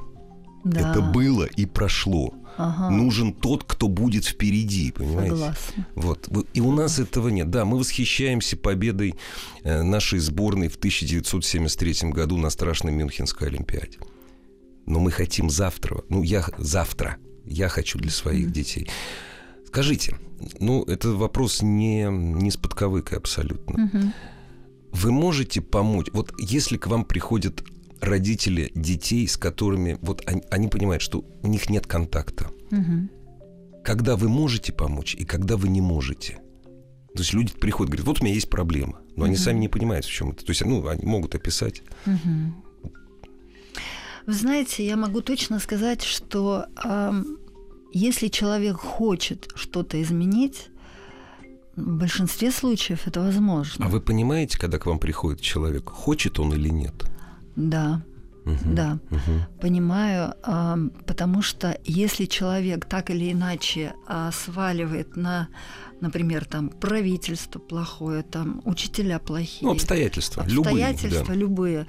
Да. 0.63 0.91
Это 0.91 1.01
было 1.01 1.43
и 1.43 1.65
прошло. 1.65 2.33
Ага. 2.57 2.89
Нужен 2.89 3.33
тот, 3.33 3.63
кто 3.63 3.87
будет 3.87 4.25
впереди, 4.25 4.91
понимаете? 4.91 5.35
Согласна. 5.35 5.87
Вот. 5.95 6.29
И 6.53 6.61
у 6.61 6.71
нас 6.71 6.99
этого 6.99 7.29
нет. 7.29 7.49
Да, 7.51 7.65
мы 7.65 7.77
восхищаемся 7.77 8.57
победой 8.57 9.15
э, 9.63 9.83
нашей 9.83 10.19
сборной 10.19 10.67
в 10.67 10.75
1973 10.75 12.09
году 12.09 12.37
на 12.37 12.49
страшной 12.49 12.93
Мюнхенской 12.93 13.49
Олимпиаде. 13.49 13.99
Но 14.87 14.99
мы 14.99 15.11
хотим 15.11 15.49
завтра. 15.49 16.03
Ну, 16.09 16.23
я 16.23 16.43
завтра. 16.57 17.17
Я 17.45 17.69
хочу 17.69 17.99
для 17.99 18.11
своих 18.11 18.51
детей. 18.51 18.89
Скажите, 19.67 20.15
ну, 20.59 20.83
это 20.83 21.09
вопрос 21.09 21.61
не, 21.61 22.07
не 22.09 22.49
с 22.49 22.57
подковыкой 22.57 23.17
абсолютно. 23.17 23.83
Мгм. 23.83 24.13
Вы 24.91 25.11
можете 25.11 25.61
помочь? 25.61 26.07
Вот 26.13 26.33
если 26.39 26.77
к 26.77 26.87
вам 26.87 27.05
приходят 27.05 27.63
родители 28.01 28.71
детей, 28.75 29.27
с 29.27 29.37
которыми 29.37 29.97
вот 30.01 30.23
они, 30.25 30.41
они 30.49 30.67
понимают, 30.67 31.01
что 31.01 31.25
у 31.43 31.47
них 31.47 31.69
нет 31.69 31.85
контакта, 31.85 32.47
когда 33.83 34.15
вы 34.15 34.29
можете 34.29 34.73
помочь 34.73 35.15
и 35.15 35.25
когда 35.25 35.57
вы 35.57 35.69
не 35.69 35.81
можете. 35.81 36.39
То 37.13 37.19
есть 37.23 37.33
люди 37.33 37.53
приходят, 37.53 37.89
говорят, 37.89 38.05
вот 38.05 38.21
у 38.21 38.23
меня 38.23 38.35
есть 38.35 38.49
проблема, 38.49 38.99
но 39.15 39.25
они 39.25 39.35
сами 39.35 39.59
не 39.59 39.67
понимают, 39.67 40.05
в 40.05 40.11
чем 40.11 40.31
это. 40.31 40.45
То 40.45 40.51
есть, 40.51 40.63
ну, 40.63 40.87
они 40.87 41.05
могут 41.05 41.35
описать. 41.35 41.81
Вы 44.27 44.33
знаете, 44.33 44.85
я 44.85 44.97
могу 44.97 45.21
точно 45.21 45.59
сказать, 45.59 46.03
что 46.03 46.65
ам, 46.75 47.37
если 47.93 48.27
человек 48.27 48.75
хочет 48.75 49.49
что-то 49.55 50.01
изменить, 50.01 50.67
в 51.77 51.97
большинстве 51.97 52.51
случаев 52.51 53.07
это 53.07 53.21
возможно. 53.21 53.85
А 53.85 53.89
вы 53.89 54.01
понимаете, 54.01 54.57
когда 54.59 54.79
к 54.79 54.85
вам 54.85 54.99
приходит 54.99 55.39
человек, 55.41 55.89
хочет 55.89 56.39
он 56.39 56.53
или 56.53 56.67
нет? 56.69 56.93
Да, 57.55 58.01
Мгм. 58.45 58.75
да, 58.75 58.99
Мгм. 59.09 59.45
понимаю, 59.61 60.33
ам, 60.43 60.89
потому 61.05 61.41
что 61.41 61.79
если 61.85 62.25
человек 62.25 62.85
так 62.85 63.09
или 63.09 63.31
иначе 63.31 63.93
а, 64.07 64.31
сваливает 64.31 65.15
на, 65.15 65.47
например, 66.01 66.45
там 66.45 66.69
правительство 66.69 67.59
плохое, 67.59 68.23
там 68.23 68.61
учителя 68.65 69.19
плохие, 69.19 69.67
Ну, 69.69 69.71
обстоятельства. 69.73 70.43
Любые. 70.47 70.85
обстоятельства 70.87 71.27
да. 71.27 71.33
любые, 71.33 71.79
а, 71.81 71.85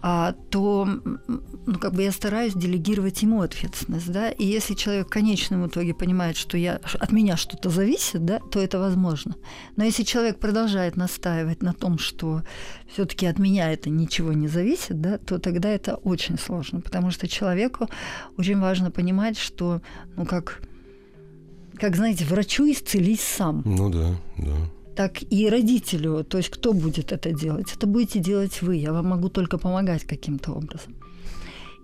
то 0.00 0.84
м, 0.86 1.20
ну, 1.66 1.78
как 1.78 1.92
бы 1.92 2.02
я 2.02 2.12
стараюсь 2.12 2.54
делегировать 2.54 3.22
ему 3.22 3.42
ответственность, 3.42 4.10
да, 4.10 4.30
и 4.30 4.44
если 4.44 4.74
человек 4.74 5.08
в 5.08 5.10
конечном 5.10 5.66
итоге 5.66 5.94
понимает, 5.94 6.36
что 6.36 6.56
я, 6.56 6.80
от 6.98 7.12
меня 7.12 7.36
что-то 7.36 7.68
зависит, 7.68 8.24
да, 8.24 8.38
то 8.38 8.60
это 8.60 8.78
возможно. 8.78 9.36
Но 9.76 9.84
если 9.84 10.02
человек 10.02 10.38
продолжает 10.38 10.96
настаивать 10.96 11.62
на 11.62 11.74
том, 11.74 11.98
что 11.98 12.42
все-таки 12.90 13.26
от 13.26 13.38
меня 13.38 13.72
это 13.72 13.90
ничего 13.90 14.32
не 14.32 14.48
зависит, 14.48 15.00
да, 15.00 15.18
то 15.18 15.38
тогда 15.38 15.68
это 15.68 15.96
очень 15.96 16.38
сложно, 16.38 16.80
потому 16.80 17.10
что 17.10 17.28
человеку 17.28 17.88
очень 18.38 18.58
важно 18.58 18.90
понимать, 18.90 19.36
что, 19.36 19.82
ну 20.16 20.24
как, 20.24 20.62
как 21.76 21.94
знаете, 21.94 22.24
врачу 22.24 22.64
исцелись 22.70 23.20
сам 23.20 23.62
Ну 23.66 23.90
да, 23.90 24.16
да. 24.38 24.56
Так 24.96 25.22
и 25.30 25.48
родителю. 25.48 26.24
То 26.24 26.38
есть 26.38 26.50
кто 26.50 26.72
будет 26.72 27.12
это 27.12 27.32
делать? 27.32 27.72
Это 27.76 27.86
будете 27.86 28.18
делать 28.18 28.62
вы. 28.62 28.76
Я 28.76 28.92
вам 28.92 29.08
могу 29.08 29.28
только 29.28 29.58
помогать 29.58 30.04
каким-то 30.04 30.52
образом. 30.52 30.94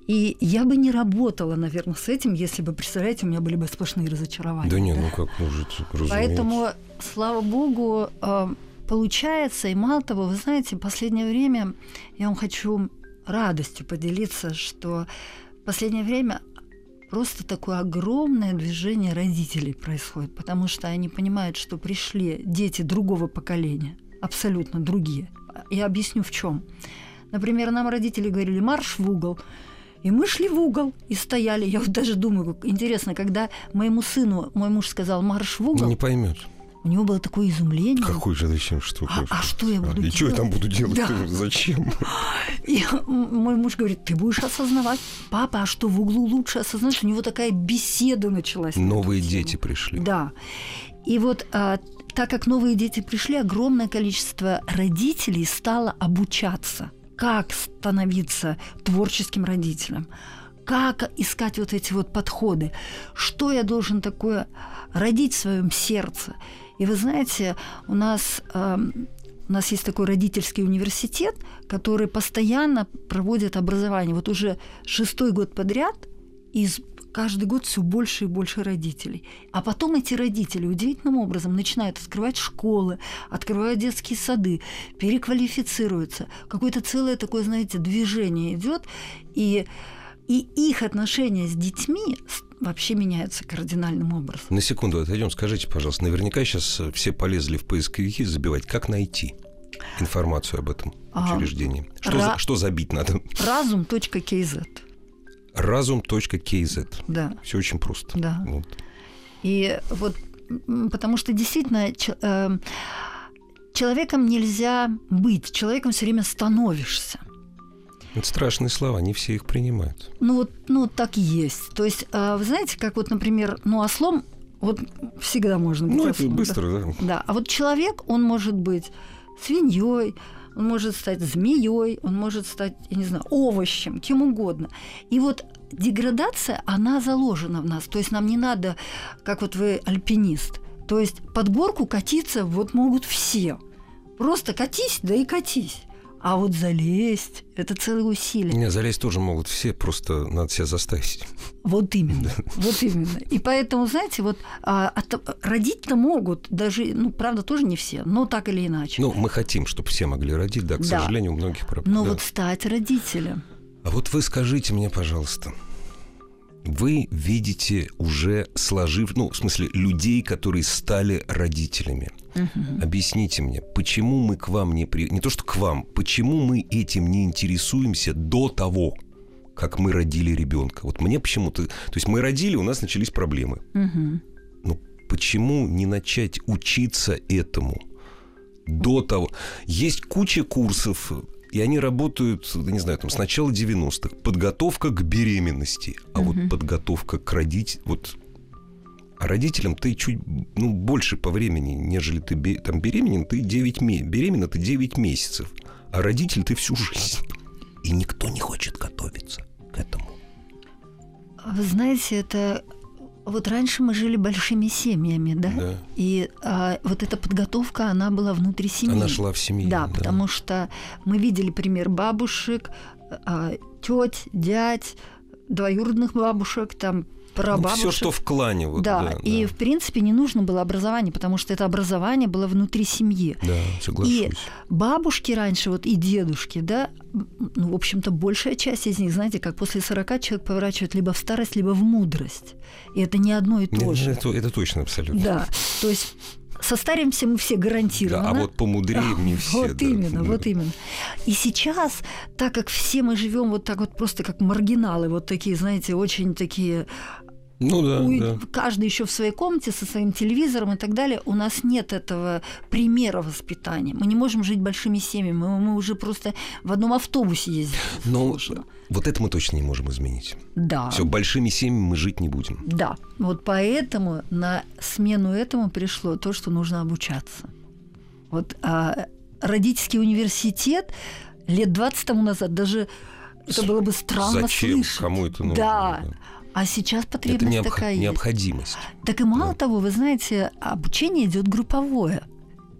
И 0.06 0.36
я 0.40 0.64
бы 0.64 0.76
не 0.76 0.92
работала, 0.92 1.56
наверное, 1.56 1.94
с 1.94 2.08
этим, 2.08 2.34
если 2.34 2.62
бы, 2.62 2.72
представляете, 2.72 3.26
у 3.26 3.28
меня 3.28 3.40
были 3.40 3.56
бы 3.56 3.66
сплошные 3.66 4.08
разочарования. 4.08 4.70
Да 4.70 4.78
не, 4.78 4.94
ну 4.94 5.10
как 5.10 5.28
может, 5.40 5.68
разумеется. 5.92 6.14
Поэтому, 6.14 6.68
слава 7.00 7.40
богу, 7.40 8.08
э, 8.22 8.48
получается, 8.86 9.66
и 9.68 9.74
мало 9.74 10.02
того, 10.02 10.24
вы 10.24 10.36
знаете, 10.36 10.76
в 10.76 10.78
последнее 10.78 11.28
время 11.28 11.74
я 12.18 12.26
вам 12.26 12.36
хочу 12.36 12.88
радостью 13.26 13.84
поделиться, 13.84 14.54
что 14.54 15.06
в 15.62 15.64
последнее 15.64 16.04
время 16.04 16.40
просто 17.10 17.44
такое 17.44 17.78
огромное 17.78 18.52
движение 18.52 19.12
родителей 19.12 19.74
происходит, 19.74 20.34
потому 20.34 20.68
что 20.68 20.88
они 20.88 21.08
понимают, 21.08 21.56
что 21.56 21.78
пришли 21.78 22.42
дети 22.44 22.82
другого 22.82 23.26
поколения, 23.26 23.96
абсолютно 24.20 24.80
другие. 24.80 25.30
Я 25.70 25.86
объясню 25.86 26.22
в 26.22 26.30
чем. 26.30 26.64
Например, 27.32 27.70
нам 27.70 27.88
родители 27.88 28.30
говорили 28.30 28.60
марш 28.60 28.98
в 28.98 29.10
угол, 29.10 29.38
и 30.02 30.10
мы 30.10 30.26
шли 30.26 30.48
в 30.48 30.58
угол 30.58 30.92
и 31.08 31.14
стояли. 31.14 31.64
Я 31.64 31.80
вот 31.80 31.88
даже 31.88 32.14
думаю, 32.14 32.54
как 32.54 32.64
интересно, 32.64 33.14
когда 33.14 33.48
моему 33.72 34.02
сыну 34.02 34.50
мой 34.54 34.68
муж 34.68 34.88
сказал 34.88 35.22
марш 35.22 35.58
в 35.58 35.68
угол, 35.68 35.88
не 35.88 35.96
поймет. 35.96 36.36
У 36.86 36.88
него 36.88 37.04
было 37.04 37.18
такое 37.18 37.48
изумление. 37.48 38.04
Какой 38.04 38.34
же 38.34 38.46
зачем 38.46 38.80
что? 38.80 39.06
А- 39.10 39.24
а 39.28 39.42
что 39.42 39.68
я 39.68 39.80
буду 39.80 40.02
И 40.02 40.10
что 40.10 40.28
я 40.28 40.34
там 40.34 40.50
делать? 40.50 40.62
буду 40.62 40.68
делать? 40.76 40.96
Да. 40.96 41.08
Зачем? 41.26 41.92
И 42.66 42.84
мой 43.06 43.56
муж 43.56 43.76
говорит, 43.76 44.04
ты 44.04 44.14
будешь 44.16 44.38
осознавать. 44.38 45.00
Папа, 45.30 45.62
а 45.62 45.66
что 45.66 45.88
в 45.88 46.00
углу 46.00 46.26
лучше 46.26 46.60
осознать? 46.60 47.02
У 47.02 47.06
него 47.08 47.22
такая 47.22 47.50
беседа 47.50 48.30
началась. 48.30 48.76
на 48.76 48.82
Новые 48.86 49.20
тему. 49.20 49.30
дети 49.32 49.56
пришли. 49.56 49.98
Да. 50.00 50.32
И 51.04 51.18
вот 51.18 51.46
а, 51.52 51.78
так 52.14 52.30
как 52.30 52.46
новые 52.46 52.74
дети 52.74 53.00
пришли, 53.00 53.36
огромное 53.36 53.88
количество 53.88 54.60
родителей 54.66 55.44
стало 55.44 55.94
обучаться, 55.98 56.90
как 57.16 57.52
становиться 57.52 58.56
творческим 58.84 59.44
родителем, 59.44 60.08
как 60.64 61.10
искать 61.16 61.58
вот 61.58 61.72
эти 61.72 61.92
вот 61.92 62.12
подходы, 62.12 62.72
что 63.14 63.52
я 63.52 63.62
должен 63.62 64.00
такое 64.02 64.48
родить 64.92 65.34
в 65.34 65.38
своем 65.38 65.70
сердце. 65.70 66.34
И 66.78 66.86
вы 66.86 66.94
знаете, 66.94 67.56
у 67.88 67.94
нас 67.94 68.42
эм, 68.54 69.08
у 69.48 69.52
нас 69.52 69.70
есть 69.70 69.84
такой 69.84 70.06
родительский 70.06 70.64
университет, 70.64 71.36
который 71.68 72.08
постоянно 72.08 72.86
проводит 73.08 73.56
образование. 73.56 74.14
Вот 74.14 74.28
уже 74.28 74.58
шестой 74.84 75.32
год 75.32 75.54
подряд 75.54 76.08
из 76.52 76.80
каждый 77.12 77.44
год 77.44 77.64
все 77.64 77.80
больше 77.80 78.24
и 78.24 78.28
больше 78.28 78.62
родителей. 78.62 79.24
А 79.52 79.62
потом 79.62 79.94
эти 79.94 80.14
родители 80.14 80.66
удивительным 80.66 81.16
образом 81.16 81.54
начинают 81.54 81.96
открывать 81.96 82.36
школы, 82.36 82.98
открывают 83.30 83.78
детские 83.78 84.18
сады, 84.18 84.60
переквалифицируются. 84.98 86.28
Какое-то 86.48 86.82
целое 86.82 87.16
такое, 87.16 87.42
знаете, 87.42 87.78
движение 87.78 88.54
идет, 88.54 88.82
и, 89.34 89.66
и 90.28 90.48
их 90.56 90.82
отношения 90.82 91.46
с 91.46 91.54
детьми 91.54 92.18
вообще 92.60 92.94
меняются 92.94 93.44
кардинальным 93.44 94.12
образом. 94.12 94.46
На 94.50 94.60
секунду 94.60 95.00
отойдем. 95.00 95.30
Скажите, 95.30 95.68
пожалуйста, 95.68 96.04
наверняка 96.04 96.44
сейчас 96.44 96.80
э, 96.80 96.90
все 96.92 97.12
полезли 97.12 97.56
в 97.56 97.64
поисковики 97.64 98.24
забивать, 98.24 98.66
как 98.66 98.88
найти 98.88 99.34
информацию 100.00 100.60
об 100.60 100.70
этом 100.70 100.94
А, 101.12 101.34
учреждении. 101.36 101.90
Что, 102.00 102.12
ра- 102.12 102.32
за- 102.32 102.38
что 102.38 102.56
забить 102.56 102.92
надо? 102.92 103.20
Разум.кз. 103.44 104.56
Разум.kz. 105.54 106.94
Да. 107.08 107.34
Все 107.42 107.58
очень 107.58 107.78
просто. 107.78 108.18
Да. 108.18 108.42
Вот. 108.46 108.66
И 109.42 109.78
вот 109.90 110.16
потому 110.90 111.16
что 111.16 111.32
действительно 111.32 111.88
э, 112.22 112.58
человеком 113.74 114.26
нельзя 114.26 114.88
быть, 115.10 115.50
человеком 115.52 115.92
все 115.92 116.06
время 116.06 116.22
становишься. 116.22 117.20
Это 118.16 118.26
страшные 118.26 118.70
слова, 118.70 118.98
не 119.00 119.12
все 119.12 119.34
их 119.34 119.44
принимают. 119.44 120.10
Ну 120.20 120.36
вот, 120.36 120.50
ну 120.68 120.86
так 120.86 121.18
и 121.18 121.20
есть. 121.20 121.70
То 121.74 121.84
есть, 121.84 122.06
э, 122.12 122.36
вы 122.38 122.44
знаете, 122.44 122.78
как 122.78 122.96
вот, 122.96 123.10
например, 123.10 123.58
ну 123.64 123.80
ослом 123.80 124.24
вот 124.60 124.80
всегда 125.20 125.58
можно 125.58 125.86
быть 125.86 125.96
Ну, 125.96 126.02
это 126.04 126.12
ослом, 126.12 126.30
да? 126.30 126.36
быстро, 126.36 126.70
да. 126.70 126.94
Да, 127.00 127.24
а 127.26 127.32
вот 127.34 127.46
человек, 127.46 128.02
он 128.08 128.22
может 128.22 128.54
быть 128.54 128.90
свиньей, 129.38 130.14
он 130.56 130.64
может 130.66 130.96
стать 130.96 131.20
змеей, 131.20 131.98
он 132.02 132.14
может 132.14 132.46
стать, 132.46 132.74
я 132.88 132.96
не 132.96 133.04
знаю, 133.04 133.22
овощем, 133.28 134.00
кем 134.00 134.22
угодно. 134.22 134.70
И 135.10 135.20
вот 135.20 135.44
деградация, 135.70 136.62
она 136.64 137.02
заложена 137.02 137.60
в 137.60 137.66
нас. 137.66 137.84
То 137.84 137.98
есть 137.98 138.12
нам 138.12 138.24
не 138.24 138.38
надо, 138.38 138.76
как 139.24 139.42
вот 139.42 139.56
вы 139.56 139.82
альпинист, 139.84 140.60
то 140.88 140.98
есть 140.98 141.16
под 141.34 141.50
горку 141.50 141.84
катиться 141.84 142.46
вот 142.46 142.72
могут 142.72 143.04
все. 143.04 143.58
Просто 144.16 144.54
катись, 144.54 145.00
да 145.02 145.14
и 145.14 145.26
катись. 145.26 145.82
А 146.28 146.34
вот 146.34 146.54
залезть– 146.54 147.44
это 147.54 147.76
целое 147.76 148.02
усилие. 148.02 148.52
Не, 148.52 148.68
залезть 148.68 149.00
тоже 149.00 149.20
могут 149.20 149.46
все, 149.46 149.72
просто 149.72 150.26
надо 150.26 150.52
себя 150.52 150.66
заставить. 150.66 151.22
Вот 151.62 151.94
именно, 151.94 152.32
вот 152.56 152.82
именно. 152.82 153.16
И 153.30 153.38
поэтому, 153.38 153.86
знаете, 153.86 154.22
вот 154.22 154.36
а, 154.60 154.92
родить-то 155.42 155.94
могут, 155.94 156.48
даже, 156.50 156.84
ну, 156.86 157.12
правда, 157.12 157.42
тоже 157.42 157.62
не 157.62 157.76
все, 157.76 158.02
но 158.04 158.26
так 158.26 158.48
или 158.48 158.66
иначе. 158.66 159.02
Ну, 159.02 159.12
мы 159.12 159.30
хотим, 159.30 159.66
чтобы 159.66 159.88
все 159.88 160.06
могли 160.06 160.34
родить, 160.34 160.66
да, 160.66 160.78
к 160.78 160.80
Да. 160.80 160.98
сожалению, 160.98 161.30
у 161.30 161.36
многих 161.36 161.64
проблем. 161.64 161.94
но 161.94 162.02
да. 162.02 162.10
вот 162.10 162.20
стать 162.20 162.66
родителем. 162.66 163.44
А 163.84 163.90
вот 163.90 164.12
вы 164.12 164.20
скажите 164.20 164.74
мне, 164.74 164.90
пожалуйста, 164.90 165.52
вы 166.64 167.06
видите 167.12 167.88
уже 167.98 168.48
сложив, 168.56 169.16
ну, 169.16 169.30
в 169.30 169.36
смысле, 169.36 169.68
людей, 169.72 170.22
которые 170.22 170.64
стали 170.64 171.22
родителями. 171.28 172.10
Объясните 172.82 173.42
мне, 173.42 173.60
почему 173.60 174.18
мы 174.18 174.36
к 174.36 174.48
вам 174.48 174.74
не 174.74 174.86
при... 174.86 175.08
Не 175.08 175.20
то, 175.20 175.30
что 175.30 175.44
к 175.44 175.56
вам, 175.56 175.84
почему 175.94 176.44
мы 176.44 176.60
этим 176.70 177.10
не 177.10 177.24
интересуемся 177.24 178.14
до 178.14 178.48
того, 178.48 178.94
как 179.54 179.78
мы 179.78 179.92
родили 179.92 180.32
ребенка? 180.32 180.80
Вот 180.82 181.00
мне 181.00 181.18
почему-то... 181.18 181.66
То 181.66 181.94
есть 181.94 182.06
мы 182.08 182.20
родили, 182.20 182.56
у 182.56 182.62
нас 182.62 182.82
начались 182.82 183.10
проблемы. 183.10 183.62
Мгм. 183.72 184.22
Ну, 184.64 184.80
почему 185.08 185.66
не 185.66 185.86
начать 185.86 186.38
учиться 186.46 187.18
этому 187.28 187.80
до 188.66 189.00
того? 189.02 189.30
Есть 189.66 190.02
куча 190.02 190.44
курсов, 190.44 191.12
И 191.52 191.60
они 191.60 191.78
работают, 191.78 192.52
не 192.54 192.78
знаю, 192.78 192.98
там, 192.98 193.08
с 193.08 193.18
начала 193.18 193.50
90-х. 193.50 194.16
Подготовка 194.16 194.90
к 194.90 195.02
беременности. 195.02 195.96
А 196.12 196.20
угу. 196.20 196.32
вот 196.32 196.50
подготовка 196.50 197.18
к 197.18 197.32
родить... 197.32 197.80
Вот 197.84 198.16
а 199.18 199.26
родителям 199.26 199.74
ты 199.74 199.94
чуть 199.94 200.18
ну, 200.56 200.72
больше 200.72 201.16
по 201.16 201.30
времени, 201.30 201.72
нежели 201.72 202.20
ты 202.20 202.56
там 202.56 202.80
беременен, 202.80 203.24
ты 203.24 203.40
9 203.40 203.80
месяцев. 203.80 204.08
Беременна 204.08 204.48
ты 204.48 204.58
9 204.58 204.98
месяцев. 204.98 205.52
А 205.92 206.02
родитель 206.02 206.42
ты 206.44 206.54
всю 206.54 206.76
жизнь. 206.76 207.18
И 207.82 207.92
никто 207.92 208.28
не 208.28 208.40
хочет 208.40 208.76
готовиться 208.76 209.42
к 209.72 209.78
этому. 209.78 210.10
Вы 211.46 211.62
знаете, 211.62 212.16
это 212.16 212.64
вот 213.24 213.48
раньше 213.48 213.82
мы 213.82 213.94
жили 213.94 214.16
большими 214.16 214.68
семьями, 214.68 215.34
да? 215.34 215.50
Да. 215.56 215.74
И 215.96 216.30
а, 216.42 216.78
вот 216.82 217.02
эта 217.02 217.16
подготовка, 217.16 217.90
она 217.90 218.10
была 218.10 218.34
внутри 218.34 218.68
семьи. 218.68 218.96
Она 218.96 219.08
шла 219.08 219.32
в 219.32 219.38
семье. 219.38 219.68
Да, 219.68 219.86
да. 219.86 219.94
потому 219.94 220.28
что 220.28 220.68
мы 221.04 221.18
видели 221.18 221.50
пример 221.50 221.88
бабушек, 221.88 222.70
а, 223.24 223.52
теть, 223.80 224.28
дядь, 224.32 224.96
двоюродных 225.48 226.12
бабушек, 226.12 226.74
там 226.74 227.06
прабабушек. 227.36 227.84
Ну, 227.84 227.90
все, 227.90 227.98
что 227.98 228.10
в 228.10 228.20
клане. 228.20 228.68
Вот, 228.68 228.82
да, 228.82 229.02
да, 229.02 229.18
и, 229.22 229.42
да. 229.42 229.48
в 229.48 229.56
принципе, 229.56 230.00
не 230.00 230.12
нужно 230.12 230.42
было 230.42 230.62
образование, 230.62 231.12
потому 231.12 231.36
что 231.36 231.52
это 231.52 231.64
образование 231.64 232.28
было 232.28 232.46
внутри 232.46 232.84
семьи. 232.84 233.36
Да, 233.42 233.54
соглашусь. 233.80 234.12
И 234.12 234.30
бабушки 234.68 235.32
раньше, 235.32 235.70
вот 235.70 235.86
и 235.86 235.94
дедушки, 235.94 236.60
да, 236.60 236.90
ну, 237.12 237.70
в 237.70 237.74
общем-то, 237.74 238.10
большая 238.10 238.56
часть 238.56 238.86
из 238.86 238.98
них, 238.98 239.12
знаете, 239.12 239.38
как 239.38 239.56
после 239.56 239.80
40 239.80 240.20
человек 240.20 240.46
поворачивает 240.46 240.94
либо 240.94 241.12
в 241.12 241.18
старость, 241.18 241.56
либо 241.56 241.70
в 241.70 241.82
мудрость. 241.82 242.54
И 242.94 243.00
это 243.00 243.18
не 243.18 243.32
одно 243.32 243.60
и 243.60 243.66
то 243.66 243.94
же. 243.94 244.10
Это, 244.10 244.32
это 244.32 244.50
точно 244.50 244.82
абсолютно. 244.82 245.22
Да, 245.22 245.48
то 245.80 245.88
есть 245.88 246.14
состаримся 246.60 247.26
мы 247.26 247.36
все 247.36 247.56
гарантированно. 247.56 248.22
Да, 248.22 248.30
а 248.30 248.34
вот 248.34 248.52
помудреем 248.54 249.24
не 249.26 249.36
все. 249.36 249.68
Вот 249.68 249.76
да. 249.76 249.86
именно, 249.86 250.24
вот 250.24 250.46
именно. 250.46 250.70
И 251.26 251.32
сейчас, 251.32 252.00
так 252.36 252.54
как 252.54 252.68
все 252.68 253.02
мы 253.02 253.16
живем 253.16 253.50
вот 253.50 253.64
так 253.64 253.78
вот 253.78 253.96
просто 253.96 254.22
как 254.22 254.40
маргиналы, 254.40 255.08
вот 255.08 255.26
такие, 255.26 255.56
знаете, 255.56 255.94
очень 255.94 256.34
такие 256.34 256.86
ну 257.58 257.82
да, 257.82 258.02
у, 258.02 258.20
да. 258.20 258.38
Каждый 258.52 258.84
еще 258.84 259.06
в 259.06 259.10
своей 259.10 259.32
комнате 259.32 259.72
со 259.72 259.86
своим 259.86 260.12
телевизором 260.12 260.72
и 260.72 260.76
так 260.76 260.92
далее. 260.92 261.22
У 261.24 261.34
нас 261.34 261.64
нет 261.64 261.92
этого 261.92 262.42
примера 262.70 263.22
воспитания. 263.22 263.94
Мы 263.94 264.06
не 264.06 264.14
можем 264.14 264.44
жить 264.44 264.60
большими 264.60 264.98
семьями. 264.98 265.36
Мы, 265.36 265.58
мы 265.58 265.74
уже 265.74 265.94
просто 265.94 266.34
в 266.62 266.72
одном 266.72 266.92
автобусе 266.92 267.50
ездим. 267.52 267.78
Но 268.04 268.36
вот 268.90 269.06
это 269.06 269.22
мы 269.22 269.30
точно 269.30 269.56
не 269.56 269.62
можем 269.62 269.90
изменить. 269.90 270.36
Да. 270.54 270.90
Все, 270.90 271.04
большими 271.04 271.48
семьями 271.48 271.80
мы 271.80 271.96
жить 271.96 272.20
не 272.20 272.28
будем. 272.28 272.60
Да. 272.66 272.96
Вот 273.18 273.44
поэтому 273.44 274.22
на 274.30 274.62
смену 274.78 275.30
этому 275.30 275.70
пришло 275.70 276.16
то, 276.16 276.32
что 276.32 276.50
нужно 276.50 276.82
обучаться. 276.82 277.48
Вот 278.30 278.56
а, 278.62 279.06
родительский 279.40 279.98
университет 279.98 280.92
лет 281.46 281.72
20 281.72 282.06
тому 282.06 282.22
назад 282.22 282.54
даже 282.54 282.88
это 283.46 283.62
было 283.62 283.80
бы 283.80 283.92
странно 283.92 284.42
Зачем? 284.42 284.82
слышать. 284.82 284.98
Кому 284.98 285.26
это 285.26 285.44
нужно? 285.44 285.56
Да. 285.56 286.04
А 286.56 286.64
сейчас 286.64 287.04
потребность 287.04 287.42
это 287.42 287.52
необх... 287.52 287.74
такая 287.74 287.96
необходимость. 287.96 288.76
есть. 288.76 289.04
Так 289.04 289.20
и 289.20 289.24
мало 289.24 289.52
да. 289.52 289.58
того, 289.58 289.78
вы 289.78 289.90
знаете, 289.90 290.52
обучение 290.58 291.26
идет 291.26 291.46
групповое. 291.46 292.22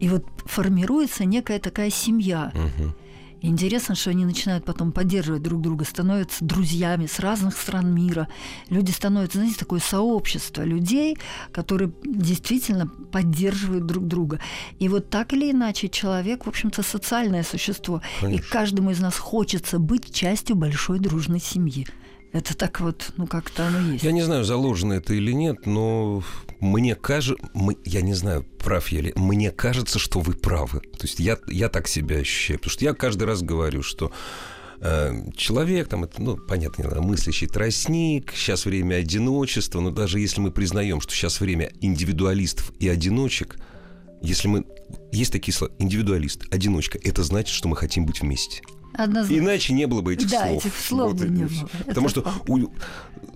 И 0.01 0.09
вот 0.09 0.25
формируется 0.47 1.27
некая 1.27 1.59
такая 1.59 1.91
семья. 1.91 2.55
Угу. 2.55 2.95
Интересно, 3.43 3.95
что 3.95 4.09
они 4.09 4.25
начинают 4.25 4.65
потом 4.65 4.93
поддерживать 4.93 5.43
друг 5.43 5.61
друга, 5.61 5.85
становятся 5.85 6.43
друзьями 6.43 7.05
с 7.05 7.19
разных 7.19 7.55
стран 7.55 7.95
мира. 7.95 8.29
Люди 8.71 8.93
становятся, 8.93 9.41
знаете, 9.41 9.59
такое 9.59 9.81
сообщество 9.81 10.63
людей, 10.63 11.19
которые 11.53 11.93
действительно 12.03 12.87
поддерживают 12.87 13.85
друг 13.85 14.07
друга. 14.07 14.41
И 14.79 14.89
вот 14.89 15.11
так 15.11 15.35
или 15.35 15.51
иначе 15.51 15.91
человек, 15.91 16.47
в 16.47 16.49
общем-то, 16.49 16.83
социальное 16.83 17.43
существо. 17.43 18.01
Конечно. 18.23 18.43
И 18.43 18.51
каждому 18.51 18.91
из 18.91 19.01
нас 19.01 19.19
хочется 19.19 19.79
быть 19.79 20.15
частью 20.15 20.57
большой 20.57 20.99
дружной 20.99 21.41
семьи. 21.41 21.87
Это 22.37 22.55
так 22.55 22.81
вот, 22.81 23.13
ну 23.17 23.27
как-то 23.27 23.67
оно 23.67 23.93
есть. 23.93 24.05
Я 24.05 24.13
не 24.13 24.21
знаю, 24.21 24.45
заложено 24.45 24.93
это 24.93 25.15
или 25.15 25.33
нет, 25.33 25.65
но 25.65 26.23
мне 26.61 26.95
кажется, 26.95 27.43
я 27.87 28.03
не 28.03 28.13
знаю, 28.13 28.45
прав 28.59 28.89
я 28.89 29.01
ли, 29.01 29.15
мне 29.17 29.51
кажется, 29.51 29.99
что 29.99 30.21
вы 30.21 30.35
правы. 30.35 30.81
То 30.81 31.05
есть 31.05 31.19
я, 31.19 31.39
я 31.47 31.71
так 31.71 31.89
себя 31.89 32.19
ощущаю. 32.19 32.59
Потому 32.59 32.73
что 32.73 32.85
я 32.85 32.93
каждый 32.93 33.25
раз 33.25 33.41
говорю, 33.41 33.83
что 33.83 34.13
э, 34.83 35.31
человек, 35.35 35.89
там, 35.89 36.05
это, 36.05 36.21
ну, 36.21 36.37
понятно, 36.37 37.01
мыслящий 37.01 37.47
тростник, 37.47 38.33
сейчас 38.35 38.67
время 38.67 38.97
одиночества, 38.97 39.81
но 39.81 39.91
даже 39.91 40.21
если 40.21 40.43
мы 40.43 40.51
признаем, 40.51 41.01
что 41.01 41.15
сейчас 41.15 41.41
время 41.41 41.73
индивидуалистов 41.81 42.71
и 42.79 42.87
одиночек, 42.87 43.57
если 44.21 44.49
мы... 44.49 44.67
Есть 45.11 45.33
такие 45.33 45.55
слова, 45.55 45.73
индивидуалист, 45.79 46.53
одиночка, 46.53 46.99
это 47.03 47.23
значит, 47.23 47.55
что 47.55 47.69
мы 47.69 47.77
хотим 47.77 48.05
быть 48.05 48.21
вместе. 48.21 48.61
Однозначно. 48.97 49.39
Иначе 49.39 49.73
не 49.75 49.87
было 49.87 50.01
бы 50.01 50.15
этих 50.15 50.31
да, 50.31 50.47
слов. 50.47 50.65
этих 50.65 50.77
слов 50.77 51.13
вот, 51.13 51.21
бы 51.21 51.29
не 51.29 51.45
было. 51.45 51.69
Потому 51.87 52.09
что 52.09 52.27
у, 52.49 52.69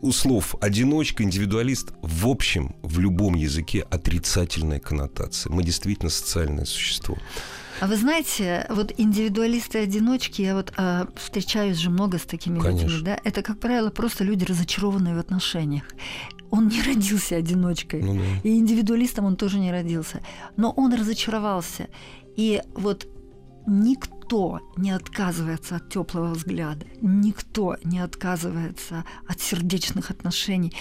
у 0.01 0.13
слов 0.13 0.55
одиночка, 0.61 1.23
индивидуалист 1.23 1.93
в 2.03 2.29
общем 2.29 2.75
в 2.83 2.99
любом 2.99 3.35
языке 3.35 3.87
отрицательная 3.91 4.81
коннотация. 4.81 5.53
Мы 5.53 5.63
действительно 5.63 6.11
социальное 6.11 6.65
существо. 6.65 7.17
А 7.81 7.87
вы 7.87 7.97
знаете, 7.97 8.67
вот 8.69 8.93
индивидуалисты-одиночки, 8.97 10.43
я 10.43 10.55
вот 10.55 10.73
а, 10.77 11.09
встречаюсь 11.17 11.79
же 11.79 11.89
много 11.89 12.19
с 12.19 12.23
такими 12.23 12.59
Конечно. 12.59 12.87
людьми, 12.87 13.03
да, 13.05 13.19
это, 13.25 13.43
как 13.43 13.59
правило, 13.59 13.91
просто 13.91 14.23
люди, 14.23 14.45
разочарованные 14.45 15.15
в 15.15 15.19
отношениях. 15.19 15.85
Он 16.51 16.69
не 16.69 16.83
родился 16.87 17.37
одиночкой, 17.37 18.03
ну, 18.03 18.15
да. 18.17 18.21
и 18.43 18.59
индивидуалистом 18.59 19.25
он 19.25 19.37
тоже 19.37 19.59
не 19.59 19.71
родился, 19.71 20.21
но 20.57 20.73
он 20.73 20.93
разочаровался. 20.93 21.89
И 22.37 22.63
вот 22.75 23.09
никто 23.71 24.61
не 24.77 24.91
отказывается 24.91 25.77
от 25.77 25.89
теплого 25.89 26.35
взгляда, 26.35 26.87
никто 27.01 27.77
не 27.85 28.01
отказывается 28.01 29.05
от 29.27 29.41
сердечных 29.41 30.11
отношений. 30.11 30.75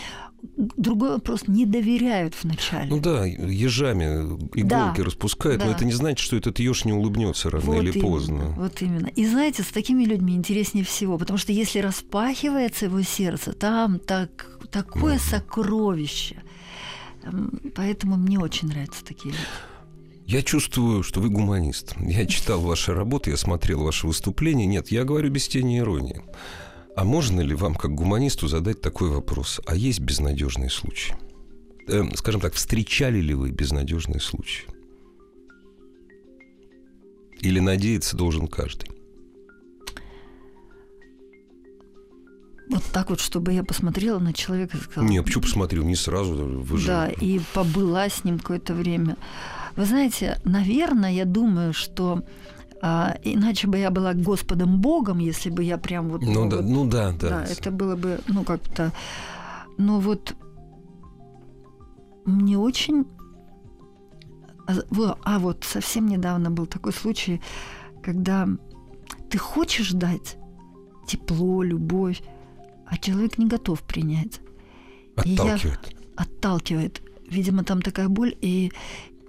Другой 0.58 1.12
вопрос, 1.12 1.48
не 1.48 1.66
доверяют 1.66 2.34
вначале. 2.42 2.90
Ну 2.90 3.00
да, 3.00 3.26
ежами 3.26 4.38
иголки 4.54 4.98
да, 5.00 5.04
распускают, 5.04 5.60
да. 5.60 5.68
но 5.68 5.72
это 5.74 5.86
не 5.86 5.92
значит, 5.92 6.20
что 6.20 6.38
этот 6.38 6.60
еж 6.60 6.86
не 6.86 6.94
улыбнется 6.94 7.50
рано 7.50 7.66
вот 7.66 7.84
или 7.84 7.92
именно, 7.92 8.02
поздно. 8.02 8.54
Вот 8.56 8.82
именно. 8.82 9.08
И 9.08 9.26
знаете, 9.26 9.64
с 9.64 9.68
такими 9.68 10.06
людьми 10.06 10.36
интереснее 10.36 10.86
всего, 10.86 11.18
потому 11.18 11.38
что 11.38 11.52
если 11.52 11.80
распахивается 11.80 12.86
его 12.86 13.02
сердце, 13.02 13.52
там 13.52 14.00
так, 14.00 14.60
такое 14.72 15.16
угу. 15.16 15.24
сокровище. 15.24 16.42
Поэтому 17.76 18.16
мне 18.16 18.40
очень 18.40 18.70
нравятся 18.70 19.04
такие 19.04 19.32
люди. 19.32 19.46
Я 20.30 20.44
чувствую, 20.44 21.02
что 21.02 21.22
вы 21.22 21.30
гуманист. 21.30 21.96
Я 22.00 22.28
читал 22.28 22.62
ваши 22.62 22.94
работы, 22.94 23.32
я 23.32 23.38
смотрел 23.38 23.84
ваши 23.84 24.06
выступления. 24.06 24.68
Нет, 24.68 24.90
я 24.92 25.04
говорю 25.04 25.32
без 25.32 25.48
тени 25.48 25.80
иронии. 25.80 26.22
А 26.96 27.04
можно 27.04 27.42
ли 27.42 27.56
вам, 27.56 27.74
как 27.74 27.96
гуманисту, 27.96 28.48
задать 28.48 28.80
такой 28.80 29.10
вопрос? 29.10 29.60
А 29.66 29.76
есть 29.76 30.02
безнадежные 30.02 30.70
случаи? 30.70 31.16
Э, 31.88 32.04
скажем 32.14 32.42
так, 32.42 32.54
встречали 32.54 33.20
ли 33.20 33.34
вы 33.34 33.50
безнадежные 33.50 34.20
случаи? 34.20 34.68
Или 37.42 37.60
надеяться 37.60 38.16
должен 38.16 38.48
каждый? 38.48 38.92
Вот 42.70 42.84
так 42.94 43.10
вот, 43.10 43.20
чтобы 43.20 43.54
я 43.54 43.64
посмотрела 43.64 44.20
на 44.20 44.34
человека 44.34 44.78
и 44.78 44.80
сказала... 44.80 45.10
Не, 45.10 45.24
почему 45.24 45.42
посмотрел? 45.42 45.84
Не 45.86 45.96
сразу. 45.96 46.36
Вы 46.36 46.78
же... 46.78 46.86
Да, 46.86 47.08
и 47.08 47.40
побыла 47.56 48.08
с 48.10 48.24
ним 48.24 48.38
какое-то 48.38 48.76
время. 48.76 49.18
Вы 49.76 49.86
знаете, 49.86 50.40
наверное, 50.44 51.12
я 51.12 51.26
думаю, 51.26 51.74
что 51.74 52.24
а, 52.82 53.18
иначе 53.24 53.68
бы 53.68 53.78
я 53.78 53.92
была 53.92 54.14
Господом 54.14 54.80
Богом, 54.80 55.20
если 55.20 55.50
бы 55.50 55.64
я 55.64 55.78
прям 55.78 56.10
вот... 56.10 56.22
Ну, 56.22 56.46
ну 56.46 56.50
да, 56.50 56.56
вот, 56.58 56.66
ну 56.66 56.86
да, 56.86 57.12
да. 57.12 57.30
Да, 57.30 57.44
это 57.44 57.72
было 57.72 57.96
бы, 57.96 58.20
ну 58.28 58.44
как-то... 58.44 58.92
Но 59.78 60.00
вот 60.00 60.36
мне 62.26 62.58
очень... 62.58 63.06
А, 64.68 65.16
а 65.24 65.40
вот 65.40 65.64
совсем 65.64 66.08
недавно 66.08 66.52
был 66.52 66.66
такой 66.66 66.94
случай, 66.94 67.42
когда 68.04 68.48
ты 69.30 69.38
хочешь 69.38 69.92
дать 69.92 70.38
тепло, 71.08 71.64
любовь, 71.64 72.22
а 72.86 72.98
человек 72.98 73.38
не 73.38 73.48
готов 73.48 73.82
принять. 73.82 74.42
Отталкивает. 75.16 75.64
И 75.64 75.68
я, 75.68 75.78
отталкивает. 76.16 77.02
Видимо, 77.30 77.64
там 77.64 77.82
такая 77.82 78.10
боль, 78.10 78.36
и 78.42 78.72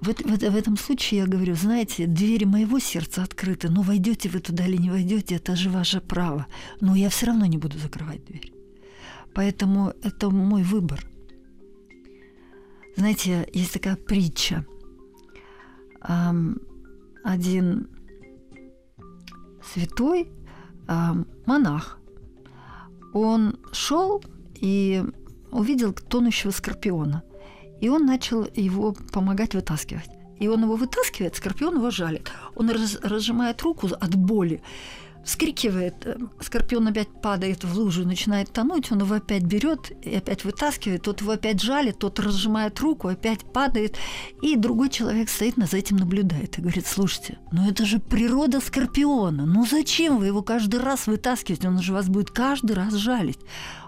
в, 0.01 0.09
в, 0.09 0.39
в 0.39 0.57
этом 0.57 0.77
случае 0.77 1.21
я 1.21 1.27
говорю, 1.27 1.55
знаете, 1.55 2.07
двери 2.07 2.45
моего 2.45 2.79
сердца 2.79 3.23
открыты, 3.23 3.69
но 3.69 3.83
войдете 3.83 4.31
вы 4.31 4.41
туда 4.41 4.67
или 4.67 4.79
не 4.79 4.91
войдете, 4.91 5.37
это 5.37 5.57
же 5.57 5.69
ваше 5.69 6.01
право. 6.01 6.47
Но 6.81 6.95
я 6.95 7.11
все 7.11 7.27
равно 7.27 7.45
не 7.47 7.59
буду 7.59 7.79
закрывать 7.79 8.25
дверь. 8.25 8.53
Поэтому 9.35 9.93
это 10.03 10.31
мой 10.31 10.63
выбор. 10.63 11.05
Знаете, 12.97 13.49
есть 13.53 13.75
такая 13.75 13.97
притча. 13.97 14.65
Один 17.23 17.89
святой 19.63 20.33
монах, 21.47 21.99
он 23.13 23.59
шел 23.73 24.23
и 24.55 25.05
увидел 25.53 25.93
тонущего 25.93 26.53
скорпиона– 26.53 27.23
и 27.81 27.89
он 27.89 28.07
начал 28.07 28.47
его 28.55 28.95
помогать 29.13 29.55
вытаскивать. 29.55 30.11
И 30.39 30.49
он 30.49 30.63
его 30.63 30.77
вытаскивает, 30.77 31.37
скорпион 31.37 31.77
его 31.77 31.91
жалит. 31.91 32.31
Он 32.55 32.71
раз, 32.71 32.99
разжимает 33.03 33.61
руку 33.63 33.89
от 33.89 34.15
боли, 34.15 34.63
вскрикивает, 35.25 35.95
э, 36.07 36.17
скорпион 36.41 36.89
опять 36.89 37.09
падает 37.21 37.63
в 37.63 37.79
лужу, 37.79 38.07
начинает 38.07 38.51
тонуть, 38.53 38.91
он 38.91 39.01
его 39.01 39.17
опять 39.17 39.43
берет 39.43 39.93
и 40.03 40.15
опять 40.15 40.45
вытаскивает, 40.45 41.03
тот 41.03 41.21
его 41.21 41.33
опять 41.33 41.61
жалит, 41.61 41.99
тот 41.99 42.19
разжимает 42.19 42.81
руку, 42.81 43.09
опять 43.09 43.41
падает, 43.53 43.97
и 44.41 44.57
другой 44.57 44.89
человек 44.89 45.29
стоит 45.29 45.57
за 45.57 45.77
этим 45.77 45.99
наблюдает 45.99 46.57
и 46.57 46.63
говорит, 46.63 46.87
слушайте, 46.87 47.39
ну 47.53 47.69
это 47.69 47.85
же 47.85 47.99
природа 47.99 48.61
скорпиона, 48.61 49.45
ну 49.45 49.67
зачем 49.67 50.17
вы 50.17 50.27
его 50.27 50.43
каждый 50.43 50.81
раз 50.81 51.07
вытаскиваете, 51.07 51.69
он 51.69 51.83
же 51.83 51.93
вас 51.93 52.09
будет 52.09 52.31
каждый 52.31 52.73
раз 52.73 52.95
жалить. 52.95 53.41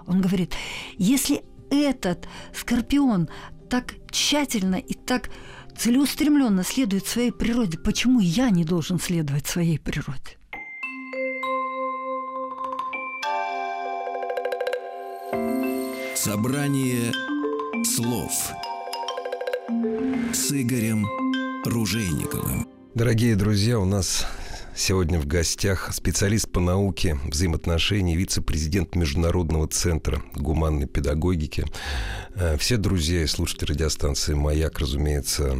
Он 0.06 0.20
говорит, 0.20 0.52
если 0.98 1.44
этот 1.72 2.28
скорпион 2.54 3.28
так 3.72 3.94
тщательно 4.10 4.74
и 4.74 4.92
так 4.92 5.30
целеустремленно 5.74 6.62
следует 6.62 7.06
своей 7.06 7.32
природе, 7.32 7.78
почему 7.78 8.20
я 8.20 8.50
не 8.50 8.66
должен 8.66 9.00
следовать 9.00 9.46
своей 9.46 9.78
природе? 9.78 10.36
Собрание 16.14 17.14
слов 17.82 18.52
с 20.34 20.52
Игорем 20.52 21.06
Ружейниковым. 21.64 22.68
Дорогие 22.94 23.36
друзья, 23.36 23.78
у 23.78 23.86
нас 23.86 24.26
Сегодня 24.74 25.20
в 25.20 25.26
гостях 25.26 25.92
специалист 25.92 26.50
по 26.50 26.58
науке 26.58 27.18
взаимоотношений, 27.26 28.16
вице-президент 28.16 28.94
Международного 28.94 29.68
центра 29.68 30.22
гуманной 30.34 30.86
педагогики. 30.86 31.66
Э, 32.34 32.56
все 32.56 32.76
друзья 32.76 33.22
и 33.22 33.26
слушатели 33.26 33.72
радиостанции 33.72 34.34
«Маяк», 34.34 34.78
разумеется, 34.78 35.56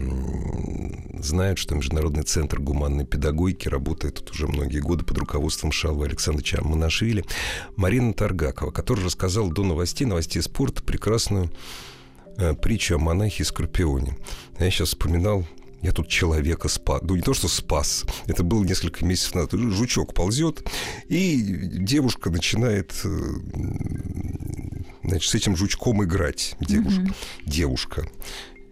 знают, 1.18 1.58
что 1.58 1.74
Международный 1.74 2.22
центр 2.22 2.60
гуманной 2.60 3.04
педагогики 3.04 3.68
работает 3.68 4.16
тут 4.16 4.30
уже 4.30 4.46
многие 4.46 4.78
годы 4.78 5.04
под 5.04 5.18
руководством 5.18 5.70
Шалва 5.70 6.06
Александровича 6.06 6.62
Монашвили. 6.62 7.24
Марина 7.76 8.14
Таргакова, 8.14 8.70
которая 8.70 9.04
рассказала 9.04 9.52
до 9.52 9.64
новостей, 9.64 10.06
новостей 10.06 10.40
спорта, 10.42 10.82
прекрасную 10.82 11.50
э, 12.38 12.54
притчу 12.54 12.96
о 12.96 12.98
монахе 12.98 13.42
и 13.42 13.46
скорпионе. 13.46 14.16
Я 14.58 14.70
сейчас 14.70 14.88
вспоминал 14.88 15.46
я 15.82 15.90
тут 15.90 16.06
человека 16.06 16.68
спас. 16.68 17.02
Ну, 17.02 17.16
не 17.16 17.22
то, 17.22 17.34
что 17.34 17.48
спас. 17.48 18.04
Это 18.26 18.44
было 18.44 18.62
несколько 18.62 19.04
месяцев 19.04 19.34
назад. 19.34 19.52
Жучок 19.52 20.14
ползет, 20.14 20.64
и 21.08 21.36
девушка 21.42 22.30
начинает 22.30 22.92
э, 23.02 23.08
значит, 25.04 25.30
с 25.30 25.34
этим 25.34 25.56
жучком 25.56 26.02
играть. 26.04 26.56
Девушка. 26.60 27.00
Угу. 27.02 27.14
девушка. 27.46 28.08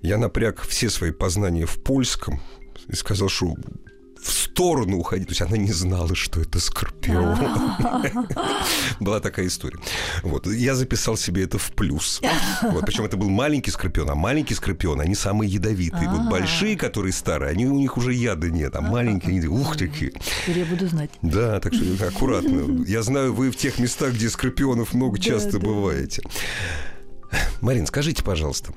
Я 0.02 0.18
напряг 0.18 0.62
все 0.62 0.88
свои 0.88 1.10
познания 1.10 1.66
в 1.66 1.82
польском 1.82 2.40
и 2.88 2.94
сказал, 2.94 3.28
что 3.28 3.54
в 4.22 4.30
сторону 4.30 4.98
уходить. 4.98 5.28
То 5.28 5.32
есть 5.32 5.42
она 5.42 5.56
не 5.56 5.72
знала, 5.72 6.14
что 6.14 6.40
это 6.40 6.60
скорпион. 6.60 7.38
Была 9.00 9.20
такая 9.20 9.46
история. 9.46 9.78
Вот. 10.22 10.46
Я 10.46 10.74
записал 10.74 11.16
себе 11.16 11.44
это 11.44 11.58
в 11.58 11.72
плюс. 11.72 12.20
Вот. 12.62 12.84
Причем 12.84 13.04
это 13.04 13.16
был 13.16 13.30
маленький 13.30 13.70
скорпион, 13.70 14.10
а 14.10 14.14
маленький 14.14 14.54
скорпион, 14.54 15.00
они 15.00 15.14
самые 15.14 15.50
ядовитые. 15.50 16.08
Вот 16.08 16.28
большие, 16.30 16.76
которые 16.76 17.12
старые, 17.12 17.50
они, 17.50 17.66
у 17.66 17.78
них 17.78 17.96
уже 17.96 18.12
яда 18.12 18.50
нет, 18.50 18.76
а 18.76 18.80
маленькие, 18.80 19.38
они 19.38 19.46
ух, 19.46 19.76
такие. 19.76 20.12
я 20.46 20.64
буду 20.64 20.86
знать. 20.88 21.10
Да, 21.22 21.60
так 21.60 21.74
что 21.74 22.06
аккуратно. 22.06 22.84
Я 22.86 23.02
знаю, 23.02 23.32
вы 23.32 23.50
в 23.50 23.56
тех 23.56 23.78
местах, 23.78 24.14
где 24.14 24.28
скорпионов 24.28 24.94
много, 24.94 25.18
часто 25.18 25.58
бываете. 25.58 26.22
Марин, 27.60 27.86
скажите, 27.86 28.22
пожалуйста, 28.22 28.72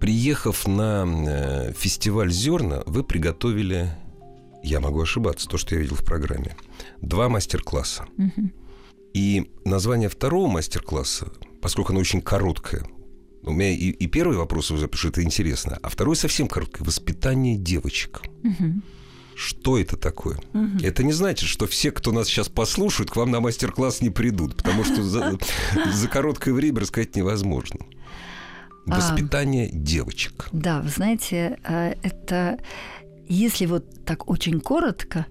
приехав 0.00 0.66
на 0.66 1.06
э, 1.06 1.72
фестиваль 1.72 2.30
зерна, 2.30 2.82
вы 2.86 3.02
приготовили 3.02 3.90
я 4.66 4.80
могу 4.80 5.00
ошибаться, 5.00 5.48
то, 5.48 5.58
что 5.58 5.74
я 5.74 5.80
видел 5.80 5.96
в 5.96 6.04
программе. 6.04 6.56
Два 7.00 7.28
мастер-класса. 7.28 8.06
Угу. 8.18 8.50
И 9.14 9.50
название 9.64 10.08
второго 10.08 10.48
мастер-класса, 10.48 11.32
поскольку 11.62 11.92
оно 11.92 12.00
очень 12.00 12.20
короткое, 12.20 12.84
у 13.42 13.52
меня 13.52 13.70
и, 13.70 13.90
и 13.90 14.06
первый 14.08 14.36
вопрос 14.36 14.70
уже, 14.70 14.88
потому 14.88 14.98
что 14.98 15.08
это 15.08 15.22
интересно, 15.22 15.78
а 15.80 15.88
второй 15.88 16.16
совсем 16.16 16.48
короткий. 16.48 16.82
Воспитание 16.82 17.56
девочек. 17.56 18.22
Угу. 18.42 18.82
Что 19.36 19.78
это 19.78 19.96
такое? 19.96 20.38
Угу. 20.52 20.82
Это 20.82 21.04
не 21.04 21.12
значит, 21.12 21.48
что 21.48 21.66
все, 21.66 21.92
кто 21.92 22.10
нас 22.10 22.26
сейчас 22.26 22.48
послушают, 22.48 23.10
к 23.10 23.16
вам 23.16 23.30
на 23.30 23.40
мастер-класс 23.40 24.00
не 24.00 24.10
придут, 24.10 24.56
потому 24.56 24.82
что 24.82 25.02
за, 25.02 25.38
за 25.92 26.08
короткое 26.08 26.54
время 26.54 26.80
рассказать 26.80 27.14
невозможно. 27.14 27.80
А, 28.88 28.96
Воспитание 28.96 29.68
девочек. 29.72 30.48
Да, 30.52 30.80
вы 30.80 30.88
знаете, 30.88 31.58
э, 31.64 31.94
это 32.02 32.58
если 33.28 33.66
вот 33.66 34.04
так 34.04 34.28
очень 34.30 34.60
коротко, 34.60 35.26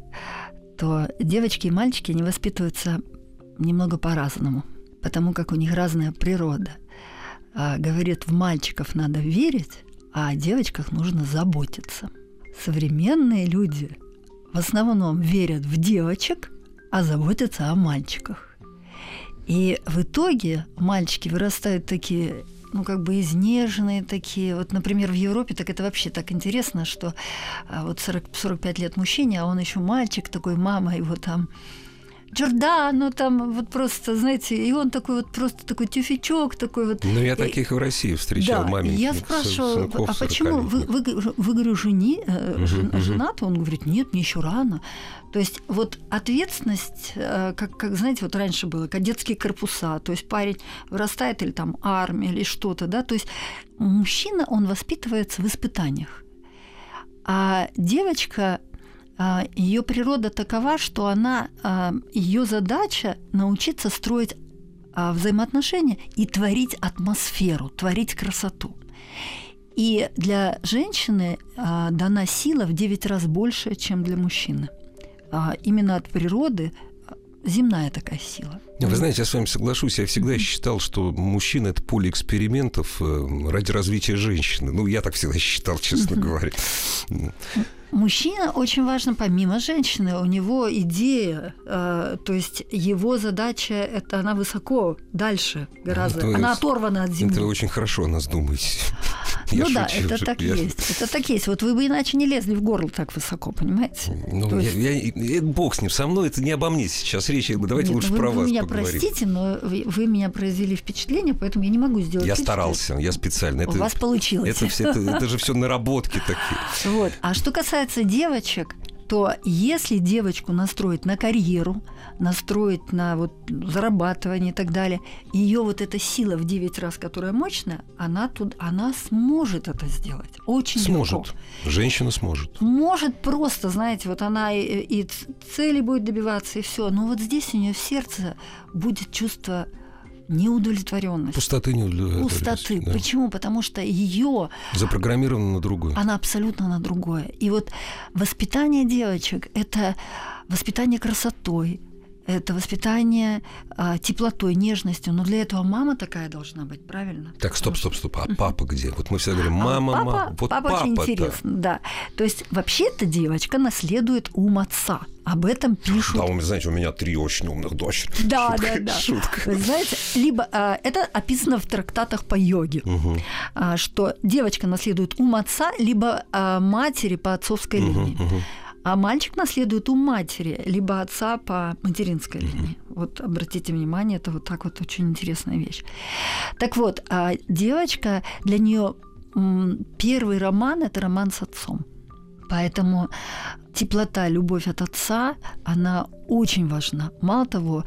то 0.77 1.07
девочки 1.19 1.67
и 1.67 1.71
мальчики, 1.71 2.11
они 2.11 2.23
воспитываются 2.23 3.01
немного 3.57 3.97
по-разному, 3.97 4.63
потому 5.01 5.33
как 5.33 5.51
у 5.51 5.55
них 5.55 5.73
разная 5.73 6.11
природа. 6.11 6.71
А, 7.53 7.77
говорит, 7.77 8.27
в 8.27 8.33
мальчиков 8.33 8.95
надо 8.95 9.19
верить, 9.19 9.83
а 10.13 10.29
о 10.29 10.35
девочках 10.35 10.91
нужно 10.91 11.23
заботиться. 11.23 12.09
Современные 12.63 13.45
люди 13.45 13.97
в 14.53 14.57
основном 14.57 15.21
верят 15.21 15.65
в 15.65 15.77
девочек, 15.77 16.51
а 16.91 17.03
заботятся 17.03 17.69
о 17.69 17.75
мальчиках. 17.75 18.57
И 19.47 19.79
в 19.85 20.01
итоге 20.01 20.65
мальчики 20.77 21.29
вырастают 21.29 21.85
такие 21.85 22.45
ну, 22.75 22.83
как 22.83 23.01
бы 23.01 23.21
изнеженные 23.21 24.03
такие. 24.03 24.53
Вот, 24.55 24.73
например, 24.73 25.09
в 25.09 25.15
Европе 25.15 25.55
так 25.55 25.69
это 25.69 25.83
вообще 25.83 26.09
так 26.09 26.31
интересно, 26.33 26.83
что 26.83 27.13
а, 27.69 27.85
вот 27.85 28.01
40, 28.01 28.25
45 28.33 28.79
лет 28.79 28.97
мужчине, 28.97 29.41
а 29.41 29.45
он 29.45 29.59
еще 29.59 29.79
мальчик 29.79 30.27
такой, 30.27 30.57
мама 30.57 30.97
его 30.97 31.15
там 31.15 31.47
Джордано, 32.33 33.11
там 33.11 33.53
вот 33.53 33.69
просто, 33.69 34.15
знаете, 34.15 34.55
и 34.55 34.71
он 34.73 34.89
такой 34.89 35.17
вот 35.17 35.31
просто 35.31 35.65
такой 35.65 35.87
тюфячок 35.87 36.55
такой 36.55 36.87
вот. 36.87 37.03
Ну, 37.03 37.19
я 37.19 37.35
таких 37.35 37.71
и 37.71 37.73
в 37.73 37.77
России 37.77 38.15
встречал, 38.15 38.63
да, 38.63 38.69
маменьких. 38.69 38.99
Я 38.99 39.13
спрашиваю, 39.13 39.91
а 40.07 40.13
почему 40.13 40.59
вы, 40.59 40.79
вы, 40.81 41.33
вы, 41.37 41.53
говорю, 41.53 41.75
жени, 41.75 42.21
жен, 42.25 42.87
uh-huh. 42.87 42.99
женат? 42.99 43.41
Он 43.41 43.55
говорит, 43.55 43.85
нет, 43.85 44.11
мне 44.11 44.21
еще 44.21 44.41
рано. 44.41 44.81
То 45.31 45.39
есть 45.39 45.61
вот 45.67 45.99
ответственность, 46.09 47.11
э, 47.15 47.53
как, 47.57 47.77
как, 47.77 47.95
знаете, 47.95 48.23
вот 48.23 48.35
раньше 48.35 48.67
было, 48.67 48.87
кадетские 48.87 49.35
корпуса, 49.35 49.99
то 49.99 50.13
есть 50.13 50.29
парень 50.29 50.57
вырастает 50.89 51.43
или 51.43 51.51
там 51.51 51.77
армия 51.81 52.29
или 52.29 52.43
что-то, 52.43 52.87
да, 52.87 53.03
то 53.03 53.15
есть 53.15 53.27
мужчина, 53.77 54.45
он 54.47 54.65
воспитывается 54.65 55.41
в 55.41 55.47
испытаниях. 55.47 56.23
А 57.25 57.69
девочка 57.75 58.61
ее 59.55 59.81
природа 59.81 60.29
такова, 60.29 60.77
что 60.77 61.07
она, 61.07 61.49
а, 61.63 61.93
ее 62.13 62.45
задача 62.45 63.17
научиться 63.31 63.89
строить 63.89 64.35
а, 64.93 65.13
взаимоотношения 65.13 65.97
и 66.15 66.25
творить 66.25 66.75
атмосферу, 66.75 67.69
творить 67.69 68.13
красоту. 68.13 68.75
И 69.75 70.09
для 70.15 70.59
женщины 70.63 71.37
дана 71.57 72.25
сила 72.25 72.65
в 72.65 72.71
9 72.71 73.05
раз 73.07 73.25
больше, 73.25 73.75
чем 73.75 74.03
для 74.03 74.15
мужчины. 74.15 74.69
Именно 75.63 75.97
от 75.97 76.07
природы 76.07 76.71
земная 77.45 77.89
такая 77.89 78.19
сила. 78.19 78.59
Вы 78.79 78.95
знаете, 78.95 79.21
я 79.21 79.25
с 79.25 79.33
вами 79.33 79.45
соглашусь. 79.45 79.99
Я 79.99 80.05
всегда 80.05 80.37
считал, 80.37 80.79
что 80.79 81.11
мужчина– 81.11 81.67
это 81.69 81.81
поле 81.81 82.09
экспериментов 82.09 83.01
э, 83.01 83.49
ради 83.49 83.71
развития 83.71 84.15
женщины. 84.15 84.71
Ну, 84.71 84.87
я 84.87 85.01
так 85.01 85.13
всегда 85.13 85.37
считал, 85.37 85.77
честно 85.77 86.17
говоря. 86.17 86.51
Мужчина 87.95 88.51
очень 88.51 88.83
важно, 88.83 89.15
помимо 89.15 89.59
женщины, 89.59 90.19
у 90.19 90.25
него 90.25 90.69
идея, 90.69 91.55
э, 91.65 92.17
то 92.25 92.33
есть 92.33 92.61
его 92.69 93.17
задача 93.17 93.73
это 93.73 94.19
она 94.19 94.35
высоко, 94.35 94.97
дальше 95.13 95.69
гораздо, 95.85 96.27
это 96.27 96.35
она 96.35 96.51
оторвана 96.51 97.03
от 97.03 97.11
земли. 97.11 97.31
Это 97.31 97.43
вы 97.43 97.47
очень 97.47 97.69
хорошо 97.69 98.03
о 98.03 98.07
нас 98.07 98.27
думаете. 98.27 98.67
Ну 99.51 99.69
да, 99.71 99.87
это 99.93 100.17
так 100.17 100.41
есть. 100.41 100.89
Это 100.89 101.09
так 101.09 101.29
есть. 101.29 101.45
Вот 101.45 101.61
вы 101.61 101.75
бы 101.75 101.85
иначе 101.85 102.17
не 102.17 102.25
лезли 102.25 102.55
в 102.55 102.63
горло 102.63 102.89
так 102.89 103.15
высоко, 103.15 103.51
понимаете? 103.51 104.17
Ну, 104.31 104.59
я, 104.59 105.41
бог 105.41 105.75
с 105.75 105.81
ним, 105.81 105.91
со 105.91 106.07
мной 106.07 106.29
это 106.29 106.41
не 106.41 106.49
обо 106.51 106.71
мне 106.71 106.87
сейчас 106.87 107.29
речь. 107.29 107.51
Давайте 107.55 107.91
лучше 107.91 108.11
ну 108.11 108.17
про 108.17 108.31
вас 108.31 108.45
Вы 108.45 108.45
меня 108.47 108.65
простите, 108.65 109.27
но 109.27 109.59
вы, 109.61 110.07
меня 110.07 110.29
произвели 110.29 110.75
впечатление, 110.75 111.35
поэтому 111.35 111.63
я 111.63 111.69
не 111.69 111.77
могу 111.77 112.01
сделать 112.01 112.27
Я 112.27 112.35
старался, 112.35 112.95
я 112.95 113.11
специально. 113.11 113.67
У 113.67 113.71
вас 113.73 113.93
получилось. 113.93 114.49
Это, 114.49 114.67
все, 114.67 114.89
это, 114.89 114.99
это 114.99 115.27
же 115.27 115.37
все 115.37 115.53
наработки 115.53 116.19
такие. 116.19 116.59
Вот. 116.95 117.11
А 117.21 117.33
что 117.33 117.51
касается 117.51 117.84
касается 117.85 118.03
девочек, 118.03 118.75
то 119.07 119.33
если 119.43 119.99
девочку 119.99 120.51
настроить 120.51 121.05
на 121.05 121.15
карьеру, 121.15 121.83
настроить 122.17 122.91
на 122.91 123.15
вот 123.15 123.31
зарабатывание 123.47 124.51
и 124.51 124.55
так 124.55 124.71
далее, 124.71 124.99
ее 125.31 125.61
вот 125.61 125.81
эта 125.81 125.99
сила 125.99 126.35
в 126.35 126.45
9 126.45 126.79
раз, 126.79 126.97
которая 126.97 127.31
мощная, 127.31 127.83
она 127.99 128.27
тут, 128.27 128.55
она 128.57 128.93
сможет 128.93 129.67
это 129.67 129.85
сделать. 129.85 130.31
Очень 130.47 130.81
сможет. 130.81 131.27
легко. 131.27 131.69
Женщина 131.69 132.09
сможет. 132.09 132.59
Может 132.61 133.21
просто, 133.21 133.69
знаете, 133.69 134.09
вот 134.09 134.23
она 134.23 134.51
и, 134.51 134.63
и 134.63 135.07
цели 135.55 135.81
будет 135.81 136.03
добиваться, 136.03 136.57
и 136.57 136.63
все. 136.63 136.89
Но 136.89 137.05
вот 137.05 137.19
здесь 137.19 137.53
у 137.53 137.57
нее 137.57 137.73
в 137.73 137.77
сердце 137.77 138.35
будет 138.73 139.11
чувство 139.11 139.67
неудовлетворенность. 140.27 141.35
Пустоты 141.35 141.73
неудовлетворенность. 141.73 142.33
Пустоты. 142.33 142.81
Да. 142.81 142.91
Почему? 142.91 143.29
Потому 143.29 143.61
что 143.61 143.81
ее 143.81 144.49
запрограммирована 144.73 145.53
на 145.53 145.59
другое. 145.59 145.95
Она 145.95 146.15
абсолютно 146.15 146.67
на 146.67 146.79
другое. 146.79 147.25
И 147.39 147.49
вот 147.49 147.71
воспитание 148.13 148.85
девочек 148.85 149.49
это 149.53 149.95
воспитание 150.47 150.99
красотой, 150.99 151.81
это 152.27 152.53
воспитание 152.53 153.41
а, 153.77 153.97
теплотой, 153.97 154.55
нежностью. 154.55 155.13
Но 155.13 155.23
для 155.23 155.41
этого 155.41 155.63
мама 155.63 155.95
такая 155.95 156.29
должна 156.29 156.65
быть, 156.65 156.85
правильно? 156.85 157.33
Так, 157.39 157.55
стоп, 157.55 157.77
стоп, 157.77 157.95
стоп. 157.95 158.17
А 158.17 158.27
папа 158.37 158.65
где? 158.65 158.91
Вот 158.91 159.11
мы 159.11 159.17
все 159.17 159.33
говорим, 159.33 159.53
мама, 159.53 159.93
а 159.93 159.97
папа, 159.97 160.11
мама. 160.11 160.35
Вот 160.39 160.49
папа 160.49 160.67
очень 160.67 160.91
интересно, 160.91 161.51
да. 161.51 161.79
То 162.17 162.23
есть 162.23 162.45
вообще-то 162.51 163.05
девочка 163.05 163.57
наследует 163.57 164.29
ум 164.33 164.59
отца. 164.59 165.01
Об 165.23 165.45
этом 165.47 165.75
пишут. 165.75 166.17
Да, 166.17 166.25
вы 166.27 166.39
знаете, 166.39 166.67
у 166.69 166.71
меня 166.71 166.91
три 166.91 167.15
очень 167.17 167.47
умных 167.47 167.73
дочери. 167.73 168.11
Да, 168.25 168.51
Шутка, 168.51 168.73
да, 168.73 168.79
да. 168.79 168.99
Шутка. 168.99 169.41
Вы 169.47 169.55
знаете, 169.55 169.97
либо 170.13 170.47
а, 170.51 170.79
это 170.83 171.03
описано 171.13 171.57
в 171.57 171.65
трактатах 171.65 172.25
по 172.25 172.35
йоге, 172.35 172.81
Мгм. 172.85 173.19
а, 173.55 173.75
что 173.77 174.13
девочка 174.21 174.67
наследует 174.67 175.19
ум 175.19 175.33
отца, 175.35 175.71
либо 175.79 176.23
а, 176.31 176.59
матери 176.59 177.15
по 177.15 177.33
отцовской 177.33 177.81
Мгм, 177.81 178.05
линии. 178.05 178.15
мгм. 178.19 178.41
А 178.85 178.95
мальчик 178.95 179.35
наследует 179.35 179.89
у 179.89 179.95
матери, 179.95 180.61
либо 180.67 181.01
отца 181.01 181.37
по 181.37 181.75
материнской 181.81 182.39
линии. 182.39 182.77
Вот 182.87 183.19
обратите 183.19 183.73
внимание, 183.73 184.17
это 184.17 184.29
вот 184.29 184.45
так 184.45 184.63
вот 184.63 184.79
очень 184.79 185.09
интересная 185.09 185.57
вещь. 185.57 185.83
Так 186.59 186.77
вот, 186.77 187.03
а 187.09 187.31
девочка 187.49 188.21
для 188.43 188.59
нее 188.59 188.93
первый 189.97 190.37
роман 190.37 190.83
это 190.83 191.01
роман 191.01 191.31
с 191.31 191.41
отцом. 191.41 191.83
Поэтому 192.47 193.09
теплота, 193.73 194.29
любовь 194.29 194.67
от 194.67 194.83
отца, 194.83 195.35
она 195.63 196.07
очень 196.27 196.67
важна. 196.67 197.09
Мало 197.23 197.47
того, 197.47 197.85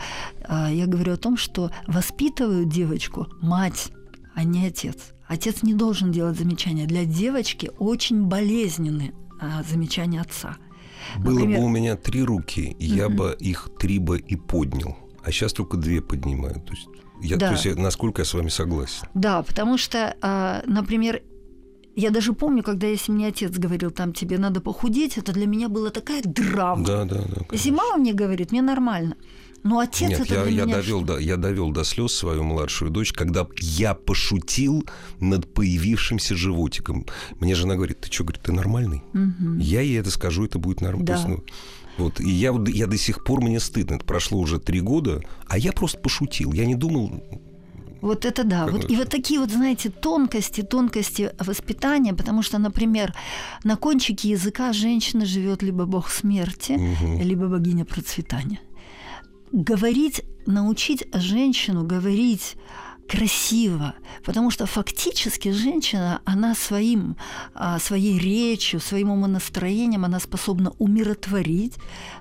а, 0.48 0.68
я 0.68 0.86
говорю 0.86 1.12
о 1.12 1.16
том, 1.16 1.36
что 1.36 1.70
воспитывают 1.86 2.68
девочку 2.68 3.28
мать, 3.40 3.92
а 4.34 4.42
не 4.42 4.66
отец. 4.66 5.12
Отец 5.28 5.62
не 5.62 5.74
должен 5.74 6.10
делать 6.10 6.36
замечания. 6.36 6.86
Для 6.86 7.04
девочки 7.04 7.70
очень 7.78 8.24
болезненны 8.24 9.14
а, 9.40 9.62
замечания 9.62 10.20
отца. 10.20 10.56
Было 11.18 11.34
Например- 11.34 11.60
бы 11.60 11.64
у 11.66 11.68
меня 11.68 11.96
три 11.96 12.22
руки, 12.22 12.76
я 12.78 13.08
Мгм. 13.08 13.16
бы 13.16 13.36
их 13.38 13.68
три 13.78 13.98
бы 13.98 14.18
и 14.18 14.36
поднял. 14.36 14.96
А 15.22 15.30
сейчас 15.32 15.52
только 15.52 15.76
две 15.76 16.00
поднимаю. 16.00 16.54
То 16.54 16.72
есть, 16.72 16.88
я, 17.22 17.36
Да. 17.36 17.48
то 17.48 17.52
есть 17.52 17.64
я- 17.66 17.74
насколько 17.74 18.22
я 18.22 18.24
с 18.24 18.34
вами 18.34 18.48
согласен. 18.48 19.06
Да, 19.14 19.42
потому 19.42 19.78
что, 19.78 20.14
а, 20.22 20.62
например, 20.66 21.22
я 21.96 22.10
даже 22.10 22.32
помню, 22.32 22.62
когда 22.62 22.86
если 22.86 23.10
мне 23.12 23.26
отец 23.26 23.50
говорил, 23.58 23.90
там 23.90 24.12
тебе 24.12 24.38
надо 24.38 24.60
похудеть, 24.60 25.18
это 25.18 25.32
для 25.32 25.46
меня 25.46 25.68
была 25.68 25.90
такая 25.90 26.22
драма. 26.22 26.84
Да, 26.84 27.04
да, 27.04 27.16
да. 27.16 27.42
Если 27.52 27.70
мама 27.72 27.96
мне 27.98 28.12
говорит, 28.12 28.52
мне 28.52 28.62
нормально. 28.62 29.16
Но 29.64 29.80
отец 29.80 30.08
Нет, 30.08 30.20
это 30.20 30.34
я, 30.34 30.42
для 30.44 30.52
я 30.52 30.64
меня 30.64 30.76
довел, 30.76 30.98
что? 30.98 31.14
до, 31.14 31.18
я 31.18 31.36
довел 31.36 31.70
до 31.70 31.84
слез 31.84 32.12
свою 32.12 32.44
младшую 32.44 32.90
дочь, 32.90 33.12
когда 33.12 33.46
я 33.60 33.94
пошутил 33.94 34.84
над 35.20 35.52
появившимся 35.52 36.36
животиком. 36.36 37.06
Мне 37.40 37.54
жена 37.54 37.74
говорит, 37.74 38.00
ты 38.00 38.12
что, 38.12 38.24
говорит, 38.24 38.42
ты 38.42 38.52
нормальный? 38.52 39.02
Мгм. 39.12 39.58
Я 39.58 39.80
ей 39.80 39.98
это 39.98 40.10
скажу, 40.10 40.44
это 40.44 40.58
будет 40.58 40.80
нормально. 40.80 41.06
Да. 41.06 41.24
Ну, 41.26 41.44
вот, 41.98 42.20
и 42.20 42.30
я, 42.30 42.54
я 42.68 42.86
до 42.86 42.96
сих 42.96 43.24
пор, 43.24 43.40
мне 43.42 43.58
стыдно. 43.58 43.96
Это 43.96 44.04
прошло 44.04 44.38
уже 44.38 44.60
три 44.60 44.80
года, 44.80 45.20
а 45.48 45.58
я 45.58 45.72
просто 45.72 45.98
пошутил. 45.98 46.52
Я 46.52 46.64
не 46.64 46.76
думал... 46.76 47.22
Вот 48.00 48.24
это 48.24 48.44
да. 48.44 48.68
Вот, 48.68 48.88
и 48.88 48.96
вот 48.96 49.08
такие 49.08 49.40
вот, 49.40 49.50
знаете, 49.50 49.90
тонкости, 49.90 50.60
тонкости 50.62 51.32
воспитания, 51.40 52.14
потому 52.14 52.42
что, 52.42 52.58
например, 52.58 53.12
на 53.64 53.76
кончике 53.76 54.30
языка 54.30 54.72
женщины 54.72 55.26
живет 55.26 55.64
либо 55.64 55.84
бог 55.84 56.08
смерти, 56.08 56.72
Мгм. 56.72 57.20
либо 57.20 57.48
богиня 57.48 57.84
процветания. 57.84 58.60
Говорить, 59.52 60.22
научить 60.46 61.06
женщину 61.14 61.84
говорить 61.84 62.56
красиво, 63.08 63.94
потому 64.22 64.50
что 64.50 64.66
фактически 64.66 65.50
женщина, 65.50 66.20
она 66.26 66.54
своим, 66.54 67.16
а, 67.54 67.78
своей 67.78 68.18
речью, 68.18 68.80
своим 68.80 69.10
умонастроением, 69.10 70.04
она 70.04 70.20
способна 70.20 70.72
умиротворить, 70.78 71.76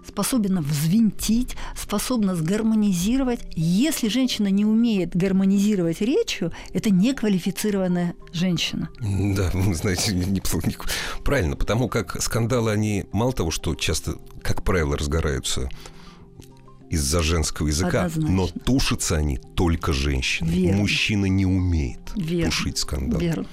способна 0.07 0.61
взвинтить, 0.61 1.57
способна 1.75 2.35
сгармонизировать. 2.35 3.41
Если 3.53 4.07
женщина 4.07 4.47
не 4.47 4.63
умеет 4.65 5.13
гармонизировать 5.13 5.99
речью, 5.99 6.53
это 6.73 6.89
неквалифицированная 6.89 8.13
женщина. 8.31 8.87
Да, 9.01 9.51
вы 9.53 9.75
знаете, 9.75 10.13
не- 10.13 10.25
не- 10.25 10.39
не- 10.39 11.21
правильно, 11.23 11.57
потому 11.57 11.89
как 11.89 12.21
скандалы, 12.21 12.71
они 12.71 13.03
мало 13.11 13.33
того, 13.33 13.51
что 13.51 13.75
часто, 13.75 14.15
как 14.41 14.63
правило, 14.63 14.97
разгораются 14.97 15.69
из-за 16.89 17.21
женского 17.21 17.67
языка, 17.67 18.05
Однозначно. 18.05 18.35
но 18.35 18.47
тушатся 18.47 19.17
они 19.17 19.37
только 19.55 19.93
женщины. 19.93 20.49
Верно. 20.49 20.81
Мужчина 20.81 21.25
не 21.25 21.45
умеет 21.45 21.99
Верно. 22.15 22.45
тушить 22.51 22.77
скандал. 22.77 23.19
Верно. 23.19 23.45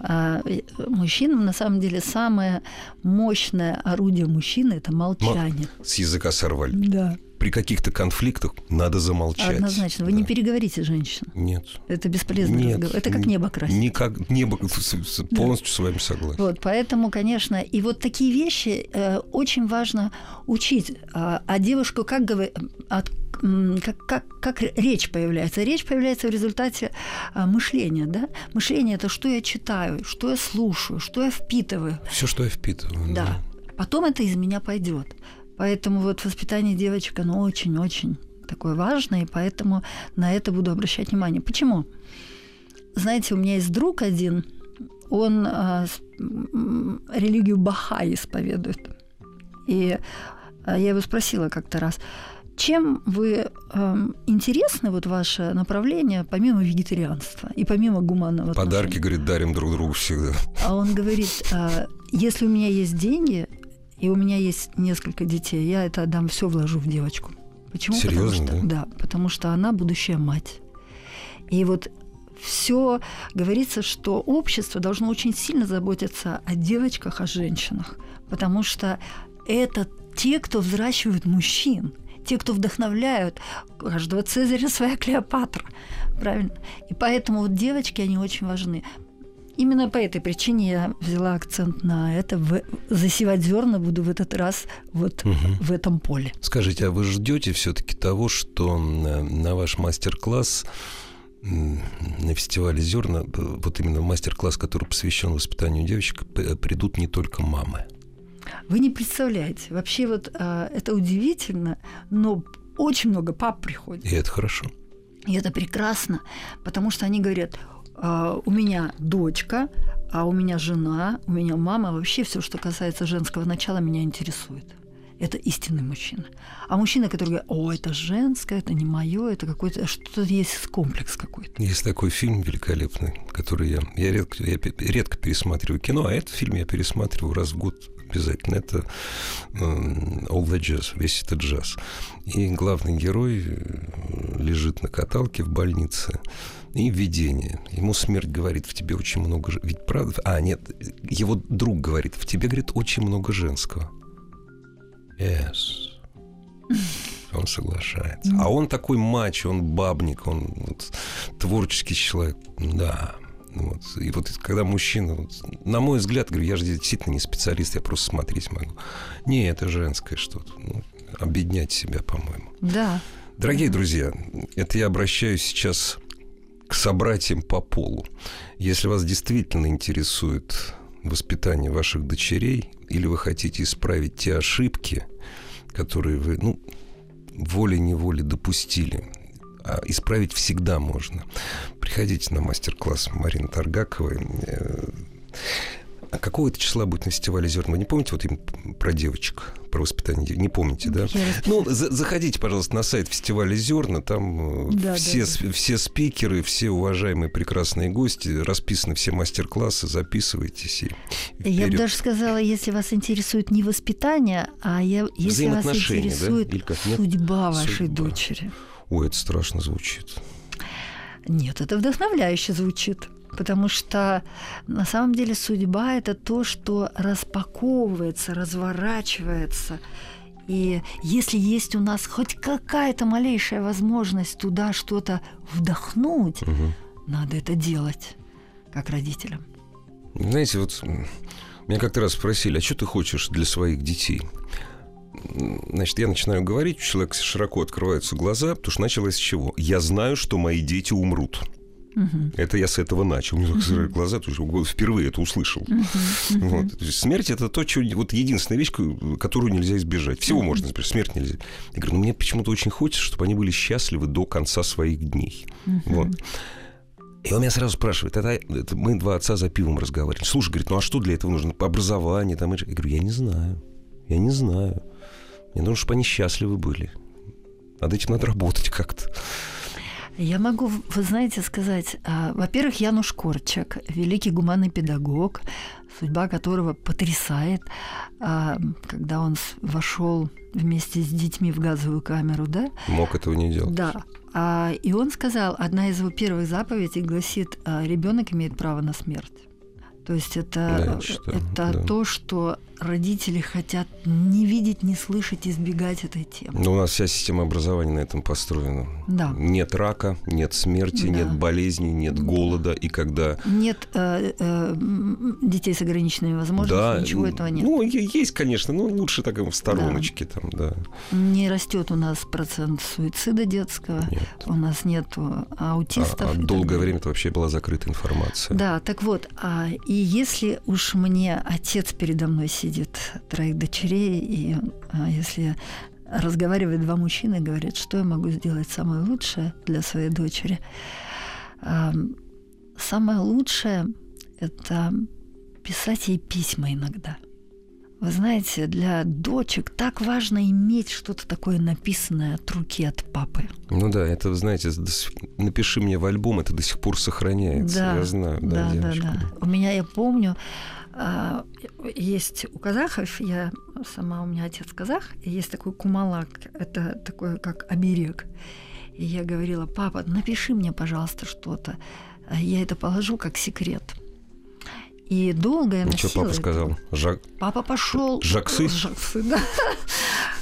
А, 0.00 0.40
э, 0.44 0.60
Мужчинам 0.88 1.44
на 1.44 1.52
самом 1.52 1.80
деле 1.80 2.00
самое 2.00 2.62
мощное 3.02 3.80
орудие 3.84 4.26
мужчины 4.26 4.74
это 4.74 4.92
молчание. 4.92 5.68
С 5.84 5.96
языка 5.96 6.32
сорвали. 6.32 6.72
Да, 6.72 7.16
При 7.42 7.50
каких-то 7.50 7.90
конфликтах 7.90 8.54
надо 8.68 9.00
замолчать. 9.00 9.56
однозначно. 9.56 10.04
Вы 10.04 10.12
Да. 10.12 10.18
не 10.18 10.24
переговорите 10.24 10.84
женщин. 10.84 11.26
Нет. 11.34 11.64
Это 11.88 12.08
бесполезный 12.08 12.62
Нет. 12.62 12.74
разговор. 12.76 12.96
Это 12.96 13.10
как 13.10 13.26
небо 13.26 13.50
красить. 13.50 13.76
Никак 13.76 14.30
небо 14.30 14.56
полностью 14.56 15.68
с 15.68 15.78
вами 15.80 15.98
согласен. 15.98 16.36
Вот, 16.40 16.60
поэтому, 16.60 17.10
конечно, 17.10 17.56
и 17.60 17.82
вот 17.82 17.98
такие 17.98 18.32
вещи 18.32 18.88
э, 18.92 19.18
очень 19.32 19.66
важно 19.66 20.12
учить. 20.46 20.92
А, 21.12 21.42
а 21.48 21.58
девушку 21.58 22.04
как 22.04 22.24
говорит, 22.24 22.56
как, 22.88 24.06
как, 24.06 24.40
как 24.40 24.62
речь 24.62 25.10
появляется? 25.10 25.64
Речь 25.64 25.84
появляется 25.84 26.28
в 26.28 26.30
результате 26.30 26.92
а, 27.34 27.46
мышления, 27.46 28.06
да? 28.06 28.28
Мышление– 28.54 28.94
это 28.96 29.08
что 29.08 29.26
я 29.28 29.40
читаю, 29.40 30.04
что 30.04 30.30
я 30.30 30.36
слушаю, 30.36 31.00
что 31.00 31.24
я 31.24 31.30
впитываю. 31.32 31.98
Все, 32.08 32.28
что 32.28 32.44
я 32.44 32.50
впитываю. 32.50 33.12
Да. 33.12 33.42
Потом 33.76 34.04
это 34.04 34.22
из 34.22 34.36
меня 34.36 34.60
пойдет. 34.60 35.08
Поэтому 35.62 36.00
вот 36.00 36.24
воспитание 36.24 36.74
девочек, 36.74 37.20
оно 37.20 37.38
очень-очень 37.38 38.18
такое 38.48 38.74
важное, 38.74 39.22
и 39.22 39.26
поэтому 39.26 39.84
на 40.16 40.34
это 40.34 40.50
буду 40.50 40.72
обращать 40.72 41.12
внимание. 41.12 41.40
Почему? 41.40 41.86
Знаете, 42.96 43.34
у 43.34 43.36
меня 43.36 43.54
есть 43.54 43.70
друг 43.70 44.02
один, 44.02 44.44
он 45.08 45.46
м, 45.46 47.00
религию 47.14 47.58
Бахаи 47.58 48.14
исповедует. 48.14 48.90
И 49.68 49.98
а, 50.64 50.76
я 50.76 50.88
его 50.88 51.00
спросила 51.00 51.48
как-то 51.48 51.78
раз, 51.78 52.00
чем 52.56 53.00
вы 53.06 53.46
эм, 53.72 54.16
интересны, 54.26 54.90
вот 54.90 55.06
ваше 55.06 55.52
направление, 55.54 56.24
помимо 56.24 56.64
вегетарианства 56.64 57.50
и 57.54 57.64
помимо 57.64 58.00
гуманного 58.00 58.52
Подарки, 58.52 58.96
отношения?» 58.96 59.00
говорит, 59.00 59.24
дарим 59.24 59.52
друг 59.52 59.70
другу 59.70 59.92
всегда. 59.92 60.32
А 60.66 60.74
он 60.74 60.92
говорит, 60.92 61.44
а, 61.52 61.86
если 62.10 62.46
у 62.46 62.48
меня 62.48 62.66
есть 62.66 62.96
деньги, 62.96 63.46
и 64.02 64.08
у 64.08 64.16
меня 64.16 64.36
есть 64.36 64.76
несколько 64.76 65.24
детей, 65.24 65.64
я 65.64 65.84
это 65.84 66.02
отдам, 66.02 66.26
все 66.26 66.48
вложу 66.48 66.80
в 66.80 66.88
девочку. 66.88 67.30
Почему? 67.70 67.96
Серьезно, 67.96 68.46
потому 68.46 68.58
что, 68.58 68.66
да? 68.66 68.88
потому 68.98 69.28
что 69.28 69.50
она 69.50 69.72
будущая 69.72 70.18
мать. 70.18 70.60
И 71.48 71.64
вот 71.64 71.88
все 72.40 73.00
говорится, 73.32 73.80
что 73.80 74.18
общество 74.18 74.80
должно 74.80 75.08
очень 75.08 75.32
сильно 75.32 75.66
заботиться 75.66 76.40
о 76.44 76.56
девочках, 76.56 77.20
о 77.20 77.26
женщинах, 77.28 77.96
потому 78.28 78.64
что 78.64 78.98
это 79.46 79.86
те, 80.16 80.40
кто 80.40 80.58
взращивают 80.58 81.24
мужчин, 81.24 81.94
те, 82.26 82.38
кто 82.38 82.54
вдохновляют. 82.54 83.40
У 83.68 83.84
каждого 83.84 84.24
Цезаря 84.24 84.68
своя 84.68 84.96
Клеопатра, 84.96 85.64
правильно? 86.18 86.56
И 86.90 86.94
поэтому 86.94 87.42
вот 87.42 87.54
девочки, 87.54 88.00
они 88.00 88.18
очень 88.18 88.48
важны. 88.48 88.82
Именно 89.56 89.90
по 89.90 89.98
этой 89.98 90.20
причине 90.20 90.70
я 90.70 90.94
взяла 91.00 91.34
акцент 91.34 91.84
на 91.84 92.16
это. 92.18 92.38
В- 92.38 92.62
засевать 92.88 93.42
зерна 93.42 93.78
буду 93.78 94.02
в 94.02 94.08
этот 94.08 94.34
раз 94.34 94.64
вот 94.92 95.24
Мгм. 95.24 95.56
в 95.60 95.70
этом 95.72 96.00
поле. 96.00 96.32
Скажите, 96.40 96.86
а 96.86 96.90
вы 96.90 97.04
ждете 97.04 97.52
все-таки 97.52 97.94
того, 97.94 98.28
что 98.28 98.78
на, 98.78 99.22
на 99.22 99.54
ваш 99.54 99.78
мастер-класс 99.78 100.64
на 101.42 102.34
фестивале 102.34 102.80
Зерна, 102.80 103.24
п- 103.24 103.42
вот 103.42 103.80
именно 103.80 104.00
мастер-класс, 104.00 104.56
который 104.56 104.84
посвящен 104.86 105.32
воспитанию 105.32 105.84
девочек, 105.86 106.24
п- 106.26 106.54
придут 106.56 106.98
не 106.98 107.06
только 107.08 107.42
мамы? 107.42 107.84
Вы 108.68 108.78
не 108.78 108.90
представляете, 108.90 109.62
вообще 109.70 110.06
вот 110.06 110.30
а, 110.34 110.68
это 110.72 110.94
удивительно, 110.94 111.78
но 112.10 112.44
очень 112.78 113.10
много 113.10 113.32
пап 113.32 113.60
приходит. 113.60 114.04
И 114.04 114.14
это 114.14 114.30
хорошо. 114.30 114.66
И 115.26 115.34
это 115.34 115.50
прекрасно, 115.50 116.20
потому 116.64 116.90
что 116.92 117.06
они 117.06 117.20
говорят, 117.20 117.56
«А, 117.56 117.81
у 117.96 118.50
меня 118.50 118.92
дочка, 118.98 119.68
а 120.10 120.24
у 120.24 120.32
меня 120.32 120.58
жена, 120.58 121.20
у 121.26 121.32
меня 121.32 121.56
мама, 121.56 121.92
вообще 121.92 122.22
все, 122.24 122.40
что 122.40 122.58
касается 122.58 123.06
женского 123.06 123.44
начала, 123.44 123.78
меня 123.78 124.02
интересует. 124.02 124.64
Это 125.18 125.38
истинный 125.38 125.82
мужчина. 125.82 126.24
А 126.68 126.76
мужчина, 126.76 127.08
который 127.08 127.28
говорит, 127.28 127.46
о, 127.48 127.72
это 127.72 127.94
женское, 127.94 128.58
это 128.58 128.74
не 128.74 128.84
мое, 128.84 129.30
это 129.30 129.46
какой-то, 129.46 129.86
что-то 129.86 130.22
есть 130.22 130.66
комплекс 130.66 131.16
какой-то. 131.16 131.62
Есть 131.62 131.84
такой 131.84 132.10
фильм 132.10 132.40
великолепный, 132.40 133.20
который 133.30 133.70
я, 133.70 133.78
я, 133.96 134.10
редко, 134.10 134.42
я 134.42 134.58
редко 134.58 135.16
пересматриваю 135.16 135.78
кино, 135.78 136.06
а 136.06 136.12
этот 136.12 136.30
фильм 136.30 136.56
я 136.56 136.64
пересматриваю 136.64 137.34
раз 137.34 137.52
в 137.52 137.56
год 137.56 137.76
обязательно. 138.10 138.56
Это 138.56 138.84
м, 139.54 140.26
All 140.26 140.44
the 140.44 140.58
Jazz, 140.58 140.98
весь 140.98 141.22
этот 141.22 141.38
джаз. 141.38 141.76
И 142.26 142.48
главный 142.48 142.96
герой 142.96 143.44
э, 143.46 144.42
лежит 144.42 144.82
на 144.82 144.88
каталке 144.88 145.42
в 145.44 145.48
больнице, 145.48 146.20
и 146.74 146.90
видение. 146.90 147.60
Ему 147.70 147.94
смерть 147.94 148.28
говорит, 148.28 148.66
в 148.66 148.74
тебе 148.74 148.94
очень 148.94 149.20
много... 149.20 149.52
Ведь 149.62 149.84
правда... 149.86 150.20
А, 150.24 150.40
нет, 150.40 150.60
его 151.02 151.34
друг 151.34 151.80
говорит, 151.80 152.14
в 152.14 152.26
тебе, 152.26 152.48
говорит, 152.48 152.70
очень 152.74 153.02
много 153.02 153.32
женского. 153.32 153.90
Yes. 155.18 155.90
Он 157.32 157.46
соглашается. 157.46 158.32
А 158.38 158.50
он 158.50 158.68
такой 158.68 158.98
матч, 158.98 159.46
он 159.46 159.62
бабник, 159.62 160.26
он 160.26 160.52
вот, 160.54 160.92
творческий 161.38 161.94
человек. 161.94 162.36
Да. 162.58 163.14
Вот. 163.54 163.80
И 163.96 164.10
вот 164.10 164.30
когда 164.42 164.64
мужчина, 164.64 165.14
вот, 165.14 165.32
на 165.64 165.80
мой 165.80 165.98
взгляд, 165.98 166.28
говорю, 166.28 166.46
я 166.46 166.56
же 166.56 166.66
действительно 166.66 167.14
не 167.14 167.20
специалист, 167.20 167.74
я 167.74 167.80
просто 167.80 168.10
смотреть 168.10 168.52
могу. 168.52 168.72
Не, 169.24 169.48
это 169.48 169.68
женское 169.68 170.16
что-то. 170.16 170.52
Ну, 170.58 170.82
объединять 171.18 171.72
себя, 171.72 172.02
по-моему. 172.02 172.52
Да. 172.60 173.00
Дорогие 173.38 173.70
друзья, 173.70 174.12
это 174.54 174.76
я 174.76 174.86
обращаюсь 174.86 175.42
сейчас 175.42 175.98
к 176.72 176.74
собратьям 176.74 177.42
по 177.42 177.60
полу. 177.60 178.06
Если 178.56 178.88
вас 178.88 179.04
действительно 179.04 179.66
интересует 179.66 180.74
воспитание 181.02 181.70
ваших 181.70 182.06
дочерей, 182.06 182.70
или 182.88 183.06
вы 183.06 183.18
хотите 183.18 183.62
исправить 183.62 184.16
те 184.16 184.38
ошибки, 184.38 185.04
которые 185.74 186.16
вы, 186.16 186.38
ну, 186.40 186.58
волей-неволей 187.34 188.22
допустили, 188.22 189.04
а 189.62 189.82
исправить 189.84 190.32
всегда 190.32 190.78
можно. 190.78 191.24
Приходите 191.78 192.32
на 192.34 192.40
мастер-класс 192.40 193.10
Марины 193.12 193.48
Таргаковой. 193.48 194.26
А 196.12 196.18
какого 196.18 196.48
это 196.48 196.58
числа 196.58 196.84
будет 196.84 197.06
на 197.06 197.10
фестивале 197.10 197.48
зерна? 197.48 197.72
Вы 197.72 197.78
не 197.78 197.86
помните 197.86 198.10
вот 198.12 198.22
им 198.26 198.36
про 198.74 198.92
девочек, 198.92 199.54
про 199.70 199.80
воспитание 199.80 200.36
Не 200.36 200.50
помните, 200.50 200.90
да? 200.90 201.06
Ну, 201.46 201.64
за 201.64 201.90
заходите, 201.90 202.38
пожалуйста, 202.38 202.74
на 202.74 202.82
сайт 202.82 203.08
фестиваля 203.08 203.54
зерна. 203.54 204.02
Там 204.02 204.68
э, 204.68 204.72
да, 204.74 204.94
все, 204.96 205.24
да, 205.24 205.32
да. 205.40 205.52
все 205.52 205.78
спикеры, 205.78 206.42
все 206.42 206.68
уважаемые 206.68 207.30
прекрасные 207.30 207.88
гости, 207.88 208.28
расписаны 208.28 208.94
все 208.94 209.10
мастер-классы, 209.12 209.86
записывайтесь. 209.86 210.84
И 211.44 211.50
я 211.50 211.68
бы 211.68 211.78
даже 211.78 211.94
сказала, 211.94 212.36
если 212.36 212.72
вас 212.72 212.92
интересует 212.92 213.50
не 213.50 213.62
воспитание, 213.62 214.48
а 214.60 214.82
я, 214.82 215.08
если 215.16 215.46
вас 215.46 215.64
интересует 215.64 216.50
да? 216.50 216.58
как, 216.58 216.76
судьба 216.76 217.52
вашей 217.52 217.86
судьба. 217.86 218.04
дочери. 218.04 218.52
Ой, 218.90 219.06
это 219.06 219.16
страшно 219.16 219.62
звучит. 219.62 220.16
Нет, 221.26 221.62
это 221.62 221.78
вдохновляюще 221.78 222.52
звучит. 222.52 223.08
Потому 223.36 223.68
что 223.68 224.22
на 224.66 224.84
самом 224.84 225.14
деле 225.14 225.34
судьба 225.34 225.94
это 225.94 226.14
то, 226.14 226.44
что 226.44 226.90
распаковывается, 226.94 228.34
разворачивается. 228.34 229.78
И 230.48 230.82
если 231.02 231.38
есть 231.38 231.74
у 231.74 231.80
нас 231.80 232.06
хоть 232.06 232.34
какая-то 232.34 233.06
малейшая 233.06 233.62
возможность 233.62 234.38
туда 234.38 234.72
что-то 234.72 235.20
вдохнуть, 235.52 236.42
угу. 236.42 236.74
надо 237.06 237.36
это 237.36 237.54
делать, 237.54 238.16
как 238.72 238.90
родителям. 238.90 239.46
Знаете, 240.14 240.58
вот 240.58 240.82
меня 241.66 241.78
как-то 241.78 242.00
раз 242.00 242.12
спросили, 242.12 242.58
а 242.58 242.60
что 242.60 242.74
ты 242.74 242.84
хочешь 242.84 243.28
для 243.28 243.44
своих 243.44 243.82
детей? 243.82 244.20
Значит, 245.70 245.98
я 245.98 246.08
начинаю 246.08 246.42
говорить, 246.42 246.78
у 246.78 246.82
человека 246.82 247.14
широко 247.14 247.62
открываются 247.62 248.16
глаза, 248.16 248.54
потому 248.54 248.72
что 248.72 248.80
началось 248.82 249.14
с 249.14 249.18
чего? 249.18 249.54
Я 249.56 249.80
знаю, 249.80 250.16
что 250.16 250.38
мои 250.38 250.60
дети 250.60 250.92
умрут. 250.92 251.40
Угу. 251.94 252.32
Это 252.36 252.56
я 252.56 252.66
с 252.66 252.78
этого 252.78 253.04
начал. 253.04 253.36
У 253.36 253.40
меня 253.40 253.52
угу. 253.52 253.92
глаза, 253.92 254.18
тоже 254.20 254.42
впервые 254.64 255.08
это 255.08 255.20
услышал. 255.20 255.62
Угу. 255.62 256.48
Вот. 256.48 256.78
То 256.78 256.84
есть 256.84 256.98
смерть 256.98 257.30
это 257.30 257.48
то, 257.48 257.66
что, 257.66 257.80
вот 257.94 258.12
единственная 258.12 258.58
вещь, 258.58 258.72
которую 259.18 259.52
нельзя 259.52 259.76
избежать. 259.76 260.20
Всего 260.20 260.38
угу. 260.38 260.48
можно 260.48 260.66
избежать, 260.66 260.90
смерть 260.90 261.14
нельзя. 261.14 261.36
Я 261.74 261.80
говорю, 261.80 261.94
ну 261.94 262.00
мне 262.00 262.14
почему-то 262.14 262.50
очень 262.50 262.70
хочется, 262.70 263.02
чтобы 263.04 263.24
они 263.24 263.34
были 263.34 263.50
счастливы 263.50 264.06
до 264.06 264.24
конца 264.24 264.62
своих 264.62 264.98
дней. 264.98 265.46
Угу. 265.66 265.82
Вот. 265.86 266.08
И 267.24 267.32
он 267.32 267.40
меня 267.40 267.50
сразу 267.50 267.74
спрашивает, 267.74 268.16
это, 268.16 268.28
это 268.30 268.76
мы 268.76 268.98
два 268.98 269.14
отца 269.14 269.36
за 269.36 269.48
пивом 269.48 269.78
разговариваем. 269.78 270.26
Слушай, 270.26 270.50
говорит, 270.50 270.70
ну 270.70 270.78
а 270.78 270.80
что 270.80 270.98
для 270.98 271.14
этого 271.14 271.30
нужно? 271.30 271.54
Образование 271.58 272.36
там? 272.36 272.52
Я 272.52 272.64
говорю, 272.66 272.90
я 272.90 272.98
не 272.98 273.10
знаю. 273.10 273.62
Я 274.08 274.18
не 274.18 274.30
знаю. 274.30 274.82
Мне 275.54 275.62
нужно, 275.62 275.76
чтобы 275.76 275.94
они 275.94 276.02
счастливы 276.02 276.56
были. 276.56 276.90
Над 277.80 277.92
этим 277.92 278.12
надо 278.12 278.26
работать 278.26 278.70
как-то. 278.70 279.12
Я 280.18 280.38
могу, 280.38 280.68
вы 280.68 281.02
знаете, 281.02 281.40
сказать, 281.40 281.96
а, 282.04 282.32
во-первых, 282.34 282.80
Януш 282.80 283.12
Корчак, 283.12 283.78
великий 283.88 284.30
гуманный 284.30 284.70
педагог, 284.70 285.40
судьба 285.98 286.28
которого 286.28 286.74
потрясает, 286.74 287.62
а, 288.20 288.58
когда 288.86 289.20
он 289.20 289.36
вошел 289.62 290.28
вместе 290.52 291.00
с 291.00 291.08
детьми 291.08 291.50
в 291.50 291.58
газовую 291.58 292.02
камеру, 292.02 292.46
да? 292.46 292.68
Мог 292.88 293.14
этого 293.14 293.34
не 293.34 293.50
делать. 293.50 293.74
Да. 293.74 294.04
А, 294.34 294.72
и 294.82 294.92
он 294.92 295.10
сказал, 295.10 295.54
одна 295.58 295.88
из 295.88 295.98
его 295.98 296.10
первых 296.10 296.46
заповедей 296.46 297.02
гласит, 297.02 297.58
ребенок 297.64 298.32
имеет 298.32 298.56
право 298.56 298.80
на 298.80 298.92
смерть. 298.92 299.32
То 300.04 300.14
есть 300.14 300.36
это, 300.36 301.00
да, 301.26 301.32
это 301.32 301.72
да. 301.72 301.84
то, 301.84 302.04
что 302.04 302.58
родители 302.82 303.40
хотят 303.40 303.86
не 304.04 304.44
видеть, 304.44 304.82
не 304.82 304.94
слышать, 304.94 305.46
избегать 305.46 306.04
этой 306.04 306.24
темы. 306.24 306.58
Но 306.58 306.72
у 306.72 306.76
нас 306.76 306.90
вся 306.90 307.06
система 307.06 307.44
образования 307.44 307.92
на 307.92 308.00
этом 308.00 308.22
построена. 308.22 308.86
Да. 309.06 309.32
Нет 309.36 309.74
рака, 309.74 310.16
нет 310.26 310.52
смерти, 310.52 311.06
да. 311.06 311.10
нет 311.10 311.32
болезни, 311.32 311.88
нет 311.88 312.18
голода. 312.18 312.72
И 312.72 312.88
когда... 312.88 313.38
Нет 313.44 313.88
э, 313.94 314.32
э, 314.38 314.74
детей 315.42 315.74
с 315.74 315.82
ограниченными 315.82 316.34
возможностями, 316.34 316.94
да. 316.94 317.00
ничего 317.00 317.26
этого 317.26 317.46
нет. 317.46 317.64
Ну, 317.64 317.82
есть, 317.82 318.32
конечно, 318.32 318.74
но 318.74 318.84
лучше 318.84 319.22
так 319.22 319.38
в 319.38 319.52
стороночке 319.52 320.26
да. 320.26 320.40
там, 320.40 320.50
да. 320.50 320.76
Не 321.12 321.48
растет 321.48 321.90
у 321.90 321.96
нас 321.96 322.18
процент 322.30 322.80
суицида 322.80 323.44
детского. 323.44 324.04
Нет. 324.10 324.28
У 324.46 324.54
нас 324.54 324.84
нет 324.84 325.06
аутистов. 325.56 326.28
А, 326.28 326.32
а 326.32 326.34
долгое 326.34 326.78
время 326.78 326.98
это 326.98 327.08
вообще 327.08 327.30
была 327.30 327.48
закрыта 327.48 327.88
информация. 327.88 328.56
Да, 328.56 328.80
так 328.80 329.02
вот, 329.02 329.28
а, 329.40 329.68
и 329.92 329.94
если 329.94 330.58
уж 330.64 330.94
мне 330.94 331.36
отец 331.36 331.92
передо 331.92 332.26
мной 332.26 332.48
сидит, 332.48 333.12
троих 333.28 333.58
дочерей, 333.58 334.20
и 334.20 334.56
а, 334.90 335.06
если 335.10 335.54
разговаривают 336.08 336.80
два 336.80 336.96
мужчины, 336.96 337.40
говорят, 337.40 337.76
что 337.76 337.98
я 337.98 338.04
могу 338.04 338.30
сделать 338.30 338.68
самое 338.70 339.02
лучшее 339.02 339.52
для 339.66 339.82
своей 339.82 340.08
дочери. 340.08 340.60
Самое 342.78 343.18
лучшее– 343.18 343.88
это 344.40 344.94
писать 345.62 346.08
ей 346.08 346.18
письма 346.18 346.72
иногда. 346.72 347.18
Вы 348.02 348.10
знаете, 348.10 348.66
для 348.66 349.04
дочек 349.04 349.70
так 349.70 350.00
важно 350.00 350.50
иметь 350.50 350.90
что-то 350.90 351.24
такое 351.24 351.60
написанное 351.60 352.34
от 352.34 352.50
руки 352.50 352.84
от 352.84 353.04
папы. 353.04 353.48
Ну 353.70 353.90
да, 353.90 354.04
это, 354.04 354.28
вы 354.28 354.34
знаете, 354.34 354.70
напиши 355.38 355.80
мне 355.80 355.98
в 355.98 356.04
альбом, 356.04 356.40
это 356.40 356.52
до 356.52 356.64
сих 356.64 356.80
пор 356.80 356.98
сохраняется. 356.98 357.78
Да, 357.78 357.94
я 357.94 358.04
знаю, 358.04 358.38
да, 358.42 358.48
да, 358.48 358.72
девочка. 358.72 359.02
да, 359.02 359.20
да. 359.20 359.46
У 359.46 359.48
меня, 359.48 359.70
я 359.70 359.84
помню, 359.84 360.36
а, 360.92 361.44
есть 361.94 362.44
у 362.52 362.58
казахов, 362.58 363.20
я 363.20 363.52
сама, 363.94 364.24
у 364.24 364.26
меня 364.26 364.46
отец 364.46 364.66
казах, 364.72 365.04
есть 365.22 365.52
такой 365.52 365.72
кумалак, 365.72 366.28
это 366.54 367.00
такое 367.06 367.36
как 367.36 367.70
оберег. 367.70 368.26
И 368.96 369.04
я 369.04 369.22
говорила, 369.22 369.66
папа, 369.66 370.02
напиши 370.04 370.54
мне, 370.54 370.72
пожалуйста, 370.72 371.24
что-то. 371.24 371.76
А 372.28 372.34
я 372.34 372.62
это 372.62 372.74
положу 372.74 373.16
как 373.16 373.36
секрет. 373.36 373.94
И 375.12 375.34
долго 375.34 375.76
я 375.76 375.84
носила. 375.84 376.08
Что 376.08 376.20
папа 376.22 376.32
сказал? 376.32 376.78
Жак... 376.90 377.20
Папа 377.38 377.62
пошел. 377.62 378.22
Жаксы? 378.22 378.66
Жаксы, 378.68 379.22
да. 379.22 379.38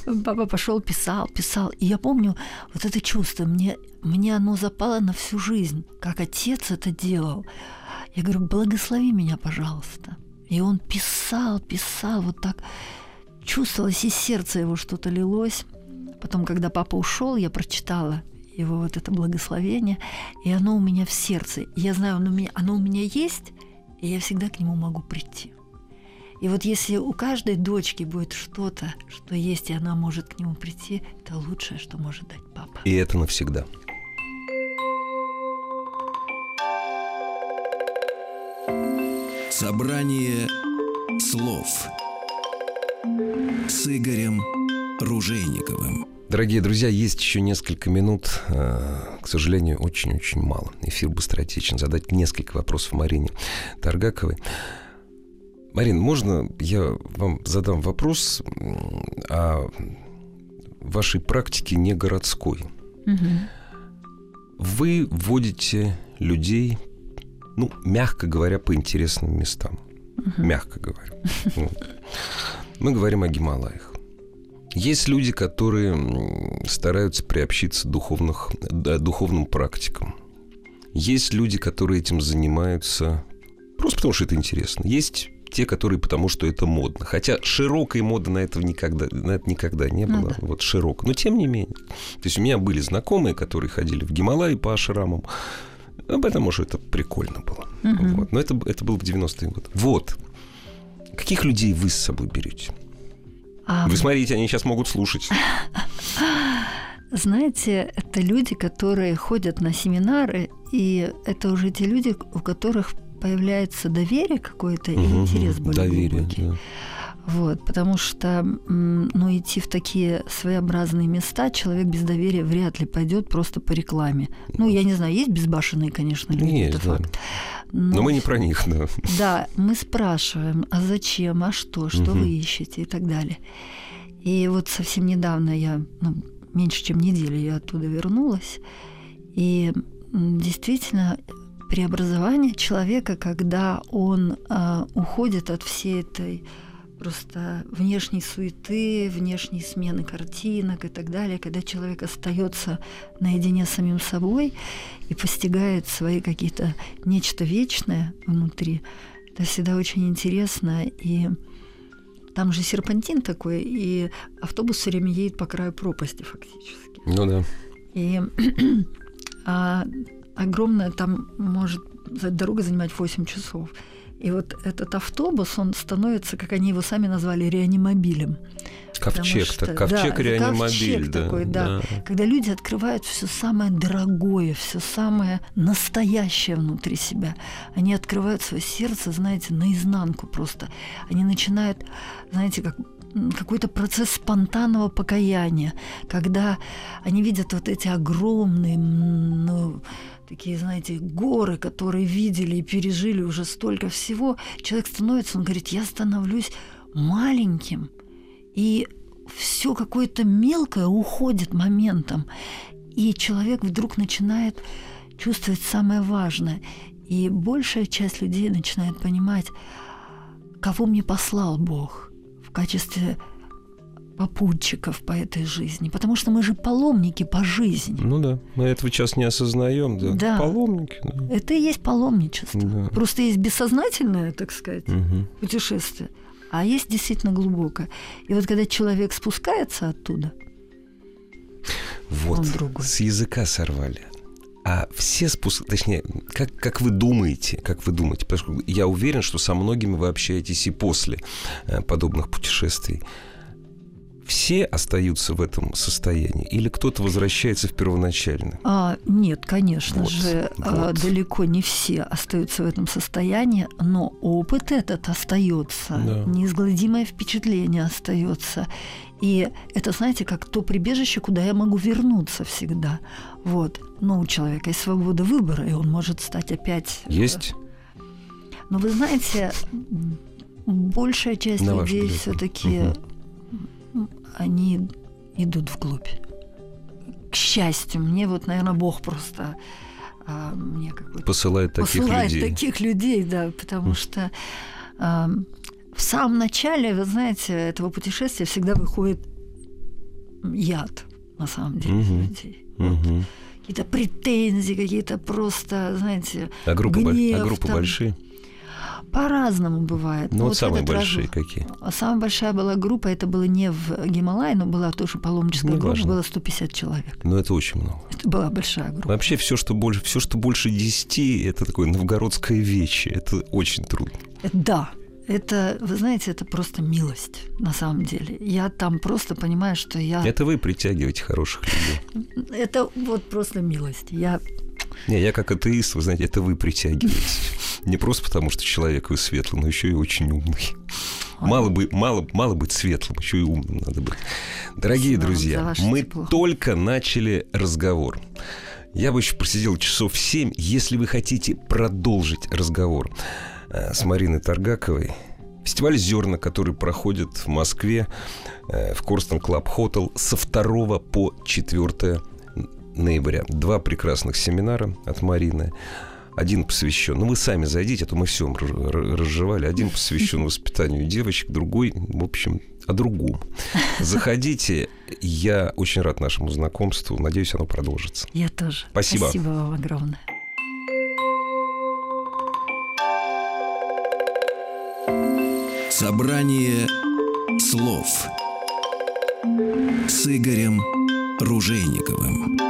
Папа 0.25 0.47
пошел, 0.47 0.81
писал, 0.81 1.27
писал. 1.27 1.71
И 1.81 1.87
я 1.87 1.99
помню 1.99 2.37
вот 2.73 2.85
это 2.85 3.01
чувство, 3.01 3.47
мне, 3.47 3.77
мне 4.03 4.37
оно 4.37 4.55
запало 4.55 5.01
на 5.01 5.13
всю 5.13 5.41
жизнь, 5.41 5.85
как 6.01 6.21
отец 6.21 6.71
это 6.71 6.93
делал. 6.93 7.45
Я 8.15 8.23
говорю, 8.23 8.47
благослови 8.47 9.11
меня, 9.11 9.37
пожалуйста. 9.37 10.17
И 10.49 10.61
он 10.61 10.79
писал, 10.79 11.59
писал, 11.59 12.23
вот 12.23 12.41
так 12.41 12.63
чувствовалось, 13.45 14.05
из 14.05 14.15
сердца 14.15 14.61
его 14.61 14.77
что-то 14.77 15.11
лилось. 15.11 15.65
Потом, 16.23 16.45
когда 16.45 16.71
папа 16.71 16.95
ушел, 16.95 17.35
я 17.35 17.51
прочитала 17.51 18.23
его 18.57 18.79
вот 18.79 18.97
это 18.97 19.11
благословение, 19.11 19.99
и 20.45 20.53
оно 20.53 20.77
у 20.77 20.81
меня 20.81 21.05
в 21.07 21.11
сердце. 21.11 21.65
Я 21.75 21.93
знаю, 21.93 22.17
оно 22.17 22.31
у 22.31 22.35
меня, 22.35 22.51
оно 22.55 22.75
у 22.77 22.79
меня 22.79 23.03
есть, 23.03 23.53
и 24.01 24.09
я 24.09 24.21
всегда 24.21 24.49
к 24.49 24.59
нему 24.61 24.75
могу 24.75 25.03
прийти. 25.03 25.53
И 26.41 26.49
вот 26.49 26.65
если 26.65 26.97
у 26.97 27.13
каждой 27.13 27.57
дочки 27.57 28.05
будет 28.05 28.33
что-то, 28.33 28.95
что 29.09 29.35
есть, 29.35 29.69
и 29.69 29.75
она 29.75 29.95
может 29.95 30.35
к 30.35 30.41
нему 30.41 30.55
прийти, 30.55 31.03
это 31.23 31.37
лучшее, 31.37 31.79
что 31.79 31.99
может 31.99 32.29
дать 32.29 32.41
папа. 32.55 32.81
И 32.85 32.95
это 32.95 33.19
навсегда. 33.19 33.67
Собрание 39.51 40.49
слов 41.21 41.67
с 43.69 43.87
Игорем 43.87 44.41
Ружейниковым. 45.01 46.20
Дорогие 46.31 46.61
друзья, 46.61 46.89
есть 46.89 47.21
еще 47.21 47.41
несколько 47.41 47.91
минут. 47.91 48.41
Э, 48.49 49.19
к 49.21 49.27
сожалению, 49.27 49.79
очень-очень 49.79 50.41
мало. 50.41 50.71
Эфир 50.83 51.09
быстротечен. 51.09 51.77
Задать 51.77 52.13
несколько 52.13 52.57
вопросов 52.57 52.93
Марине 52.93 53.31
Таргаковой. 53.83 54.37
Марин, 55.73 55.99
можно 55.99 56.49
я 56.61 56.97
вам 57.17 57.41
задам 57.45 57.81
вопрос 57.81 58.43
о 59.29 59.69
вашей 60.81 61.21
практике 61.21 61.75
не 61.75 61.95
городской? 61.95 62.61
Угу. 63.07 63.27
Вы 64.59 65.09
вводите 65.11 65.99
людей 66.21 66.79
ну, 67.57 67.71
мягко 67.85 68.27
говоря, 68.27 68.59
по 68.59 68.75
интересным 68.75 69.37
местам. 69.37 69.81
Угу. 70.17 70.43
Мягко 70.43 70.81
говоря. 70.81 71.13
Мы 72.79 72.93
говорим 72.93 73.25
о 73.25 73.29
Гималаях. 73.29 73.90
Есть 74.75 75.09
люди, 75.09 75.33
которые 75.33 76.63
стараются 76.67 77.25
приобщиться 77.25 77.89
духовных, 77.89 78.51
духовным 78.61 79.47
практикам. 79.47 80.15
Есть 80.95 81.33
люди, 81.33 81.59
которые 81.59 82.01
этим 82.01 82.21
занимаются 82.21 83.25
просто 83.79 83.99
потому, 83.99 84.13
что 84.13 84.25
это 84.25 84.35
интересно. 84.35 84.87
Есть 84.87 85.31
те, 85.51 85.67
которые 85.67 85.99
потому, 85.99 86.29
что 86.29 86.47
это 86.47 86.67
модно. 86.67 87.05
Хотя 87.05 87.39
широкой 87.43 88.03
моды 88.03 88.31
на 88.31 88.39
это 88.39 88.61
никогда, 88.61 89.07
на 89.11 89.33
это 89.33 89.51
никогда 89.51 89.89
не 89.89 90.07
было. 90.07 90.17
Ну, 90.17 90.29
да. 90.29 90.37
Вот 90.41 90.63
широко. 90.63 91.07
Но 91.07 91.15
тем 91.15 91.39
не 91.39 91.47
менее. 91.47 91.75
То 91.75 92.25
есть 92.25 92.39
у 92.39 92.43
меня 92.43 92.59
были 92.59 92.81
знакомые, 92.81 93.35
которые 93.35 93.69
ходили 93.71 94.05
в 94.05 94.13
Гималай 94.13 94.57
по 94.57 94.73
ашрамам. 94.73 95.25
Потому 96.07 96.51
что 96.51 96.63
это 96.63 96.79
прикольно 96.79 97.41
было. 97.41 97.67
Угу. 97.83 98.17
Вот. 98.17 98.33
Но 98.33 98.41
это, 98.41 98.59
это 98.67 98.85
было 98.85 98.97
в 98.97 99.03
90-е 99.03 99.51
годы. 99.51 99.69
Вот. 99.75 100.17
Каких 101.17 101.45
людей 101.45 101.73
вы 101.73 101.89
с 101.91 101.95
собой 101.95 102.29
берете? 102.29 102.73
А... 103.71 103.87
Вы 103.87 103.97
смотрите, 103.97 104.35
они 104.35 104.49
сейчас 104.49 104.65
могут 104.65 104.89
слушать. 104.89 105.29
Знаете, 107.13 107.93
это 107.95 108.21
люди, 108.21 108.57
которые 108.57 109.15
ходят 109.15 109.61
на 109.61 109.73
семинары, 109.73 110.51
и 110.73 111.13
это 111.25 111.53
уже 111.53 111.71
те 111.71 111.85
люди, 111.85 112.17
у 112.33 112.41
которых 112.41 112.95
появляется 113.21 113.89
доверие 113.89 114.41
какое-то 114.41 114.91
угу, 114.91 115.01
и 115.01 115.05
интерес 115.05 115.61
более 115.61 115.85
доверие, 115.85 116.09
глубокий. 116.09 116.43
Да. 116.43 116.57
Вот, 117.27 117.65
потому 117.65 117.97
что 117.97 118.43
ну, 118.43 119.37
идти 119.37 119.61
в 119.61 119.69
такие 119.69 120.25
своеобразные 120.29 121.07
места 121.07 121.51
человек 121.51 121.87
без 121.87 122.03
доверия 122.03 122.43
вряд 122.43 122.81
ли 122.81 122.87
пойдет 122.87 123.29
просто 123.29 123.61
по 123.61 123.73
рекламе. 123.73 124.29
Ну, 124.57 124.69
я 124.69 124.83
не 124.83 124.95
знаю, 124.95 125.15
есть 125.15 125.31
безбашенные, 125.31 125.91
конечно, 125.91 126.33
люди, 126.33 126.51
есть, 126.51 126.77
это 126.77 126.85
да. 126.85 126.97
факт. 126.97 127.19
Но, 127.73 127.97
Но 127.97 128.03
мы 128.03 128.13
не 128.13 128.21
про 128.21 128.39
них, 128.39 128.65
да. 128.67 128.87
Да, 129.19 129.47
мы 129.57 129.75
спрашиваем, 129.75 130.67
а 130.71 130.81
зачем, 130.81 131.45
а 131.45 131.53
что, 131.53 131.89
что 131.89 132.13
угу. 132.13 132.21
вы 132.21 132.31
ищете 132.31 132.83
и 132.83 132.85
так 132.85 133.07
далее. 133.07 133.39
И 134.21 134.49
вот 134.49 134.69
совсем 134.69 135.07
недавно 135.07 135.57
я, 135.57 135.81
ну, 136.01 136.15
меньше 136.53 136.85
чем 136.85 136.99
неделю 136.99 137.39
я 137.39 137.57
оттуда 137.57 137.87
вернулась, 137.87 138.59
и 139.35 139.73
действительно 140.13 141.19
преобразование 141.69 142.55
человека, 142.55 143.17
когда 143.17 143.81
он 143.91 144.33
э, 144.33 144.87
уходит 144.95 145.51
от 145.51 145.63
всей 145.63 146.01
этой 146.01 146.45
просто 147.01 147.65
внешней 147.71 148.21
суеты, 148.21 149.09
внешней 149.09 149.63
смены 149.63 150.05
картинок 150.05 150.85
и 150.85 150.89
так 150.89 151.11
далее, 151.11 151.39
когда 151.39 151.63
человек 151.63 152.03
остается 152.03 152.79
наедине 153.21 153.65
с 153.65 153.71
самим 153.71 153.99
собой 153.99 154.53
и 155.09 155.15
постигает 155.15 155.89
свои 155.89 156.21
какие-то 156.21 156.75
нечто 157.07 157.45
вечное 157.45 158.13
внутри. 158.27 158.83
Это 159.33 159.45
всегда 159.45 159.77
очень 159.77 160.11
интересно. 160.11 160.85
И 160.85 161.31
там 162.35 162.53
же 162.53 162.63
серпантин 162.63 163.23
такой, 163.23 163.63
и 163.63 164.11
автобус 164.43 164.77
все 164.77 164.91
время 164.91 165.11
едет 165.11 165.39
по 165.39 165.47
краю 165.47 165.73
пропасти 165.73 166.23
фактически. 166.23 167.01
Ну 167.07 167.27
да. 167.27 167.45
И 167.95 168.21
а, 169.47 169.87
огромная 170.35 170.91
там 170.91 171.31
может 171.39 171.83
дорога 172.11 172.63
занимать 172.63 172.91
8 172.99 173.25
часов. 173.25 173.71
И 174.21 174.31
вот 174.31 174.55
этот 174.65 174.95
автобус, 174.95 175.59
он 175.59 175.73
становится, 175.73 176.37
как 176.37 176.53
они 176.53 176.69
его 176.69 176.83
сами 176.83 177.07
назвали, 177.07 177.45
реанимобилем. 177.45 178.37
Ковчег, 179.01 179.47
что, 179.47 179.65
так, 179.65 179.79
ковчег 179.79 180.17
да, 180.17 180.23
реанимобиль, 180.23 180.99
ковчег 180.99 181.11
да, 181.11 181.23
такой, 181.23 181.45
да, 181.47 181.79
да. 181.79 182.03
Когда 182.05 182.27
люди 182.27 182.51
открывают 182.51 183.07
все 183.07 183.27
самое 183.27 183.71
дорогое, 183.71 184.53
все 184.53 184.79
самое 184.79 185.41
настоящее 185.55 186.57
внутри 186.57 186.97
себя, 186.97 187.35
они 187.75 187.95
открывают 187.95 188.43
свое 188.43 188.63
сердце, 188.63 189.11
знаете, 189.11 189.55
наизнанку 189.55 190.27
просто. 190.27 190.69
Они 191.11 191.25
начинают, 191.25 191.79
знаете, 192.31 192.61
как 192.61 192.77
какой-то 193.37 193.69
процесс 193.69 194.11
спонтанного 194.11 194.89
покаяния, 194.89 195.73
когда 196.09 196.59
они 197.03 197.23
видят 197.23 197.53
вот 197.53 197.69
эти 197.69 197.89
огромные, 197.89 198.79
ну, 198.79 199.83
такие, 200.31 200.57
знаете, 200.57 200.97
горы, 201.01 201.57
которые 201.57 202.07
видели 202.07 202.57
и 202.57 202.63
пережили 202.63 203.21
уже 203.21 203.45
столько 203.45 203.89
всего, 203.89 204.37
человек 204.63 204.87
становится, 204.87 205.39
он 205.39 205.45
говорит, 205.45 205.69
я 205.69 205.85
становлюсь 205.85 206.53
маленьким, 206.95 207.91
и 208.55 208.87
все 209.37 209.75
какое-то 209.75 210.23
мелкое 210.23 210.87
уходит 210.87 211.53
моментом, 211.53 212.27
и 212.95 213.13
человек 213.13 213.65
вдруг 213.65 213.97
начинает 213.97 214.63
чувствовать 215.19 215.61
самое 215.61 216.01
важное. 216.01 216.63
И 217.09 217.29
большая 217.29 217.87
часть 217.87 218.23
людей 218.23 218.51
начинает 218.51 218.99
понимать, 218.99 219.47
кого 220.61 220.87
мне 220.87 221.03
послал 221.03 221.59
Бог 221.59 222.13
в 222.47 222.53
качестве 222.53 223.19
попутчиков 224.21 225.01
по 225.01 225.13
этой 225.13 225.47
жизни, 225.47 225.89
потому 225.89 226.15
что 226.15 226.31
мы 226.31 226.43
же 226.43 226.53
паломники 226.53 227.23
по 227.23 227.43
жизни. 227.43 227.99
Ну 228.03 228.19
да, 228.19 228.39
мы 228.55 228.65
этого 228.65 228.93
сейчас 228.93 229.17
не 229.17 229.25
осознаем, 229.25 229.97
да. 229.97 230.11
да. 230.11 230.39
Паломники. 230.39 230.97
Да. 231.03 231.35
Это 231.35 231.55
и 231.55 231.63
есть 231.63 231.81
паломничество. 231.81 232.61
Да. 232.61 232.89
Просто 232.89 233.23
есть 233.23 233.39
бессознательное, 233.39 234.33
так 234.33 234.53
сказать, 234.53 234.87
угу. 234.87 235.27
путешествие, 235.41 236.11
а 236.51 236.67
есть 236.67 236.91
действительно 236.91 237.33
глубокое. 237.33 237.89
И 238.29 238.35
вот 238.35 238.47
когда 238.47 238.67
человек 238.67 239.15
спускается 239.15 239.89
оттуда, 239.89 240.35
вот, 242.11 242.41
он 242.41 242.45
другой. 242.53 242.85
с 242.85 243.01
языка 243.01 243.47
сорвали. 243.47 244.03
А 244.67 244.87
все 244.95 245.31
спуск... 245.31 245.65
Точнее, 245.65 246.05
как, 246.29 246.55
как 246.57 246.83
вы 246.83 246.91
думаете, 246.91 247.57
как 247.57 247.87
вы 247.87 247.93
думаете, 247.93 248.27
потому 248.27 248.59
что 248.59 248.71
я 248.71 248.87
уверен, 248.87 249.23
что 249.23 249.39
со 249.39 249.55
многими 249.55 249.97
вы 249.97 250.09
общаетесь 250.09 250.67
и 250.67 250.71
после 250.71 251.21
э, 251.65 251.81
подобных 251.81 252.31
путешествий 252.31 253.01
все 254.31 254.65
остаются 254.65 255.35
в 255.35 255.41
этом 255.41 255.75
состоянии 255.75 256.47
или 256.47 256.69
кто-то 256.69 257.03
возвращается 257.03 257.67
в 257.67 257.73
первоначальное? 257.73 258.61
А, 258.63 258.97
нет, 259.05 259.45
конечно 259.45 260.03
вот, 260.03 260.11
же, 260.11 260.53
а, 260.63 260.87
вот. 260.87 261.01
далеко 261.03 261.45
не 261.45 261.61
все 261.63 262.03
остаются 262.03 262.63
в 262.63 262.67
этом 262.67 262.87
состоянии, 262.87 263.67
но 263.81 264.13
опыт 264.21 264.71
этот 264.71 265.09
остается, 265.09 265.99
да. 265.99 266.25
неизгладимое 266.27 267.05
впечатление 267.05 267.83
остается. 267.83 268.69
И 269.21 269.49
это, 269.75 269.91
знаете, 269.91 270.25
как 270.25 270.49
то 270.49 270.63
прибежище, 270.63 271.21
куда 271.21 271.43
я 271.43 271.53
могу 271.53 271.77
вернуться 271.77 272.45
всегда. 272.45 273.01
Вот. 273.43 273.81
Но 274.01 274.21
у 274.21 274.27
человека 274.27 274.71
есть 274.71 274.81
свобода 274.81 275.25
выбора, 275.25 275.67
и 275.67 275.73
он 275.73 275.91
может 275.91 276.21
стать 276.21 276.53
опять... 276.53 277.01
Э, 277.07 277.13
есть? 277.13 277.55
Но 278.71 278.79
вы 278.79 278.91
знаете, 278.91 279.51
большая 280.67 281.35
часть 281.35 281.65
На 281.65 281.81
людей 281.81 282.07
все-таки 282.07 282.79
угу 282.79 283.10
они 284.37 284.89
идут 285.37 285.71
вглубь. 285.71 286.09
К 287.31 287.35
счастью, 287.35 288.03
мне 288.03 288.27
вот, 288.27 288.47
наверное, 288.47 288.73
Бог 288.73 289.03
просто 289.03 289.57
а, 290.27 290.55
мне 290.55 290.93
как 290.93 291.13
бы 291.13 291.21
посылает 291.21 291.75
таких 291.75 292.03
посылает 292.03 292.33
людей. 292.33 292.51
таких 292.51 292.81
людей, 292.81 293.25
да, 293.25 293.53
потому 293.59 293.93
mm. 293.93 293.95
что 293.95 294.31
а, 294.99 295.31
в 295.95 296.01
самом 296.01 296.39
начале, 296.39 296.95
вы 296.95 297.05
знаете, 297.05 297.53
этого 297.53 297.91
путешествия 297.91 298.47
всегда 298.47 298.75
выходит 298.75 299.21
яд, 300.53 301.05
на 301.39 301.47
самом 301.47 301.79
деле, 301.79 301.95
mm-hmm. 301.95 302.23
людей. 302.23 302.67
Mm-hmm. 302.79 303.17
Вот. 303.17 303.25
Какие-то 303.61 303.85
претензии, 303.85 304.75
какие-то 304.75 305.19
просто, 305.19 305.97
знаете, 305.97 306.51
а 306.65 306.75
группы, 306.75 307.01
гнев, 307.01 307.41
а 307.41 307.45
группы 307.45 307.67
там, 307.67 307.77
большие? 307.77 308.15
По-разному 309.13 309.81
бывает. 309.81 310.33
Ну, 310.33 310.39
вот, 310.41 310.49
вот 310.49 310.57
самые 310.57 310.85
большие 310.85 311.27
раз... 311.27 311.33
какие? 311.33 311.67
Самая 311.91 312.21
большая 312.21 312.53
была 312.53 312.77
группа, 312.77 313.09
это 313.09 313.27
было 313.27 313.45
не 313.45 313.71
в 313.71 314.07
Гималай, 314.07 314.55
но 314.55 314.67
была 314.67 314.93
тоже 314.93 315.19
паломническая 315.19 315.73
ну, 315.73 315.79
группа, 315.79 315.97
важно. 315.97 316.07
было 316.07 316.23
150 316.23 316.73
человек. 316.73 317.19
Ну, 317.23 317.37
это 317.37 317.55
очень 317.55 317.81
много. 317.81 318.01
Это 318.11 318.29
была 318.29 318.51
большая 318.51 318.91
группа. 318.91 319.09
Вообще 319.09 319.37
все, 319.37 319.57
что 319.57 319.75
больше, 319.75 320.03
все, 320.05 320.21
что 320.21 320.39
больше 320.39 320.71
10, 320.71 321.47
это 321.47 321.65
такое 321.65 321.89
новгородское 321.89 322.59
вече. 322.59 323.11
Это 323.11 323.39
очень 323.51 323.85
трудно. 323.85 324.19
Да, 324.53 324.91
это, 325.27 325.79
вы 325.81 325.97
знаете, 325.97 326.33
это 326.33 326.45
просто 326.45 326.83
милость 326.83 327.43
на 327.59 327.73
самом 327.73 328.05
деле. 328.05 328.37
Я 328.41 328.69
там 328.69 328.99
просто 328.99 329.35
понимаю, 329.35 329.77
что 329.77 329.99
я... 329.99 330.27
Это 330.27 330.45
вы 330.45 330.59
притягиваете 330.59 331.23
хороших 331.23 331.63
людей. 331.65 332.35
Это 332.51 332.89
вот 332.97 333.23
просто 333.25 333.61
милость. 333.61 334.07
Я 334.11 334.41
не, 335.09 335.21
я 335.21 335.33
как 335.33 335.51
атеист, 335.51 335.95
вы 335.95 336.03
знаете, 336.03 336.25
это 336.25 336.43
вы 336.43 336.57
притягиваете. 336.57 337.17
Не 337.85 337.97
просто 337.97 338.25
потому, 338.25 338.51
что 338.51 338.63
человек 338.65 339.11
вы 339.11 339.17
светлый, 339.17 339.63
но 339.63 339.69
еще 339.69 339.89
и 339.89 339.95
очень 339.95 340.31
умный. 340.31 340.71
Мало, 341.41 341.71
бы, 341.71 341.89
мало, 341.91 342.27
мало 342.33 342.55
быть 342.55 342.73
светлым, 342.73 343.19
еще 343.19 343.39
и 343.39 343.43
умным 343.43 343.79
надо 343.79 344.01
быть. 344.01 344.15
Дорогие 344.77 345.17
Спасибо 345.17 345.27
друзья, 345.27 345.75
мы 345.79 346.03
тепло. 346.03 346.27
только 346.27 346.77
начали 346.77 347.47
разговор. 347.53 348.21
Я 348.93 349.13
бы 349.13 349.21
еще 349.21 349.37
просидел 349.37 349.77
часов 349.77 350.19
семь, 350.19 350.53
если 350.57 350.97
вы 350.97 351.07
хотите 351.07 351.55
продолжить 351.55 352.53
разговор 352.53 353.11
э, 353.71 353.95
с 353.95 354.05
Мариной 354.05 354.41
Таргаковой. 354.41 355.13
Фестиваль 355.65 355.97
«Зерна», 355.97 356.39
который 356.39 356.75
проходит 356.75 357.37
в 357.37 357.47
Москве 357.47 358.09
э, 358.69 358.93
в 358.95 359.03
Korston 359.03 359.39
Club 359.39 359.69
Hotel 359.69 360.13
со 360.17 360.37
2 360.37 360.99
по 360.99 361.35
4 361.45 362.21
ноября. 362.97 363.45
Два 363.49 363.79
прекрасных 363.79 364.37
семинара 364.37 364.95
от 365.07 365.23
Марины. 365.23 365.73
Один 366.37 366.65
посвящен, 366.65 367.19
ну 367.19 367.27
вы 367.27 367.37
сами 367.37 367.65
зайдите, 367.65 368.05
а 368.05 368.09
то 368.09 368.17
мы 368.17 368.27
все 368.27 368.53
разжевали. 368.53 369.67
Один 369.67 369.91
посвящен 369.91 370.45
воспитанию 370.45 371.07
девочек, 371.07 371.51
другой, 371.51 371.93
в 371.95 372.25
общем, 372.25 372.61
о 372.87 372.93
другом. 372.93 373.41
Заходите, 373.99 374.89
я 375.21 375.73
очень 375.77 376.03
рад 376.03 376.21
нашему 376.21 376.49
знакомству, 376.49 377.19
надеюсь, 377.19 377.55
оно 377.55 377.67
продолжится. 377.67 378.27
Я 378.33 378.49
тоже. 378.49 378.87
Спасибо. 378.91 379.25
Спасибо 379.25 379.49
вам 379.49 379.75
огромное. 379.75 380.21
Собрание 385.91 386.89
слов 387.59 388.07
с 390.09 390.27
Игорем 390.27 390.81
Ружейниковым. 391.41 392.70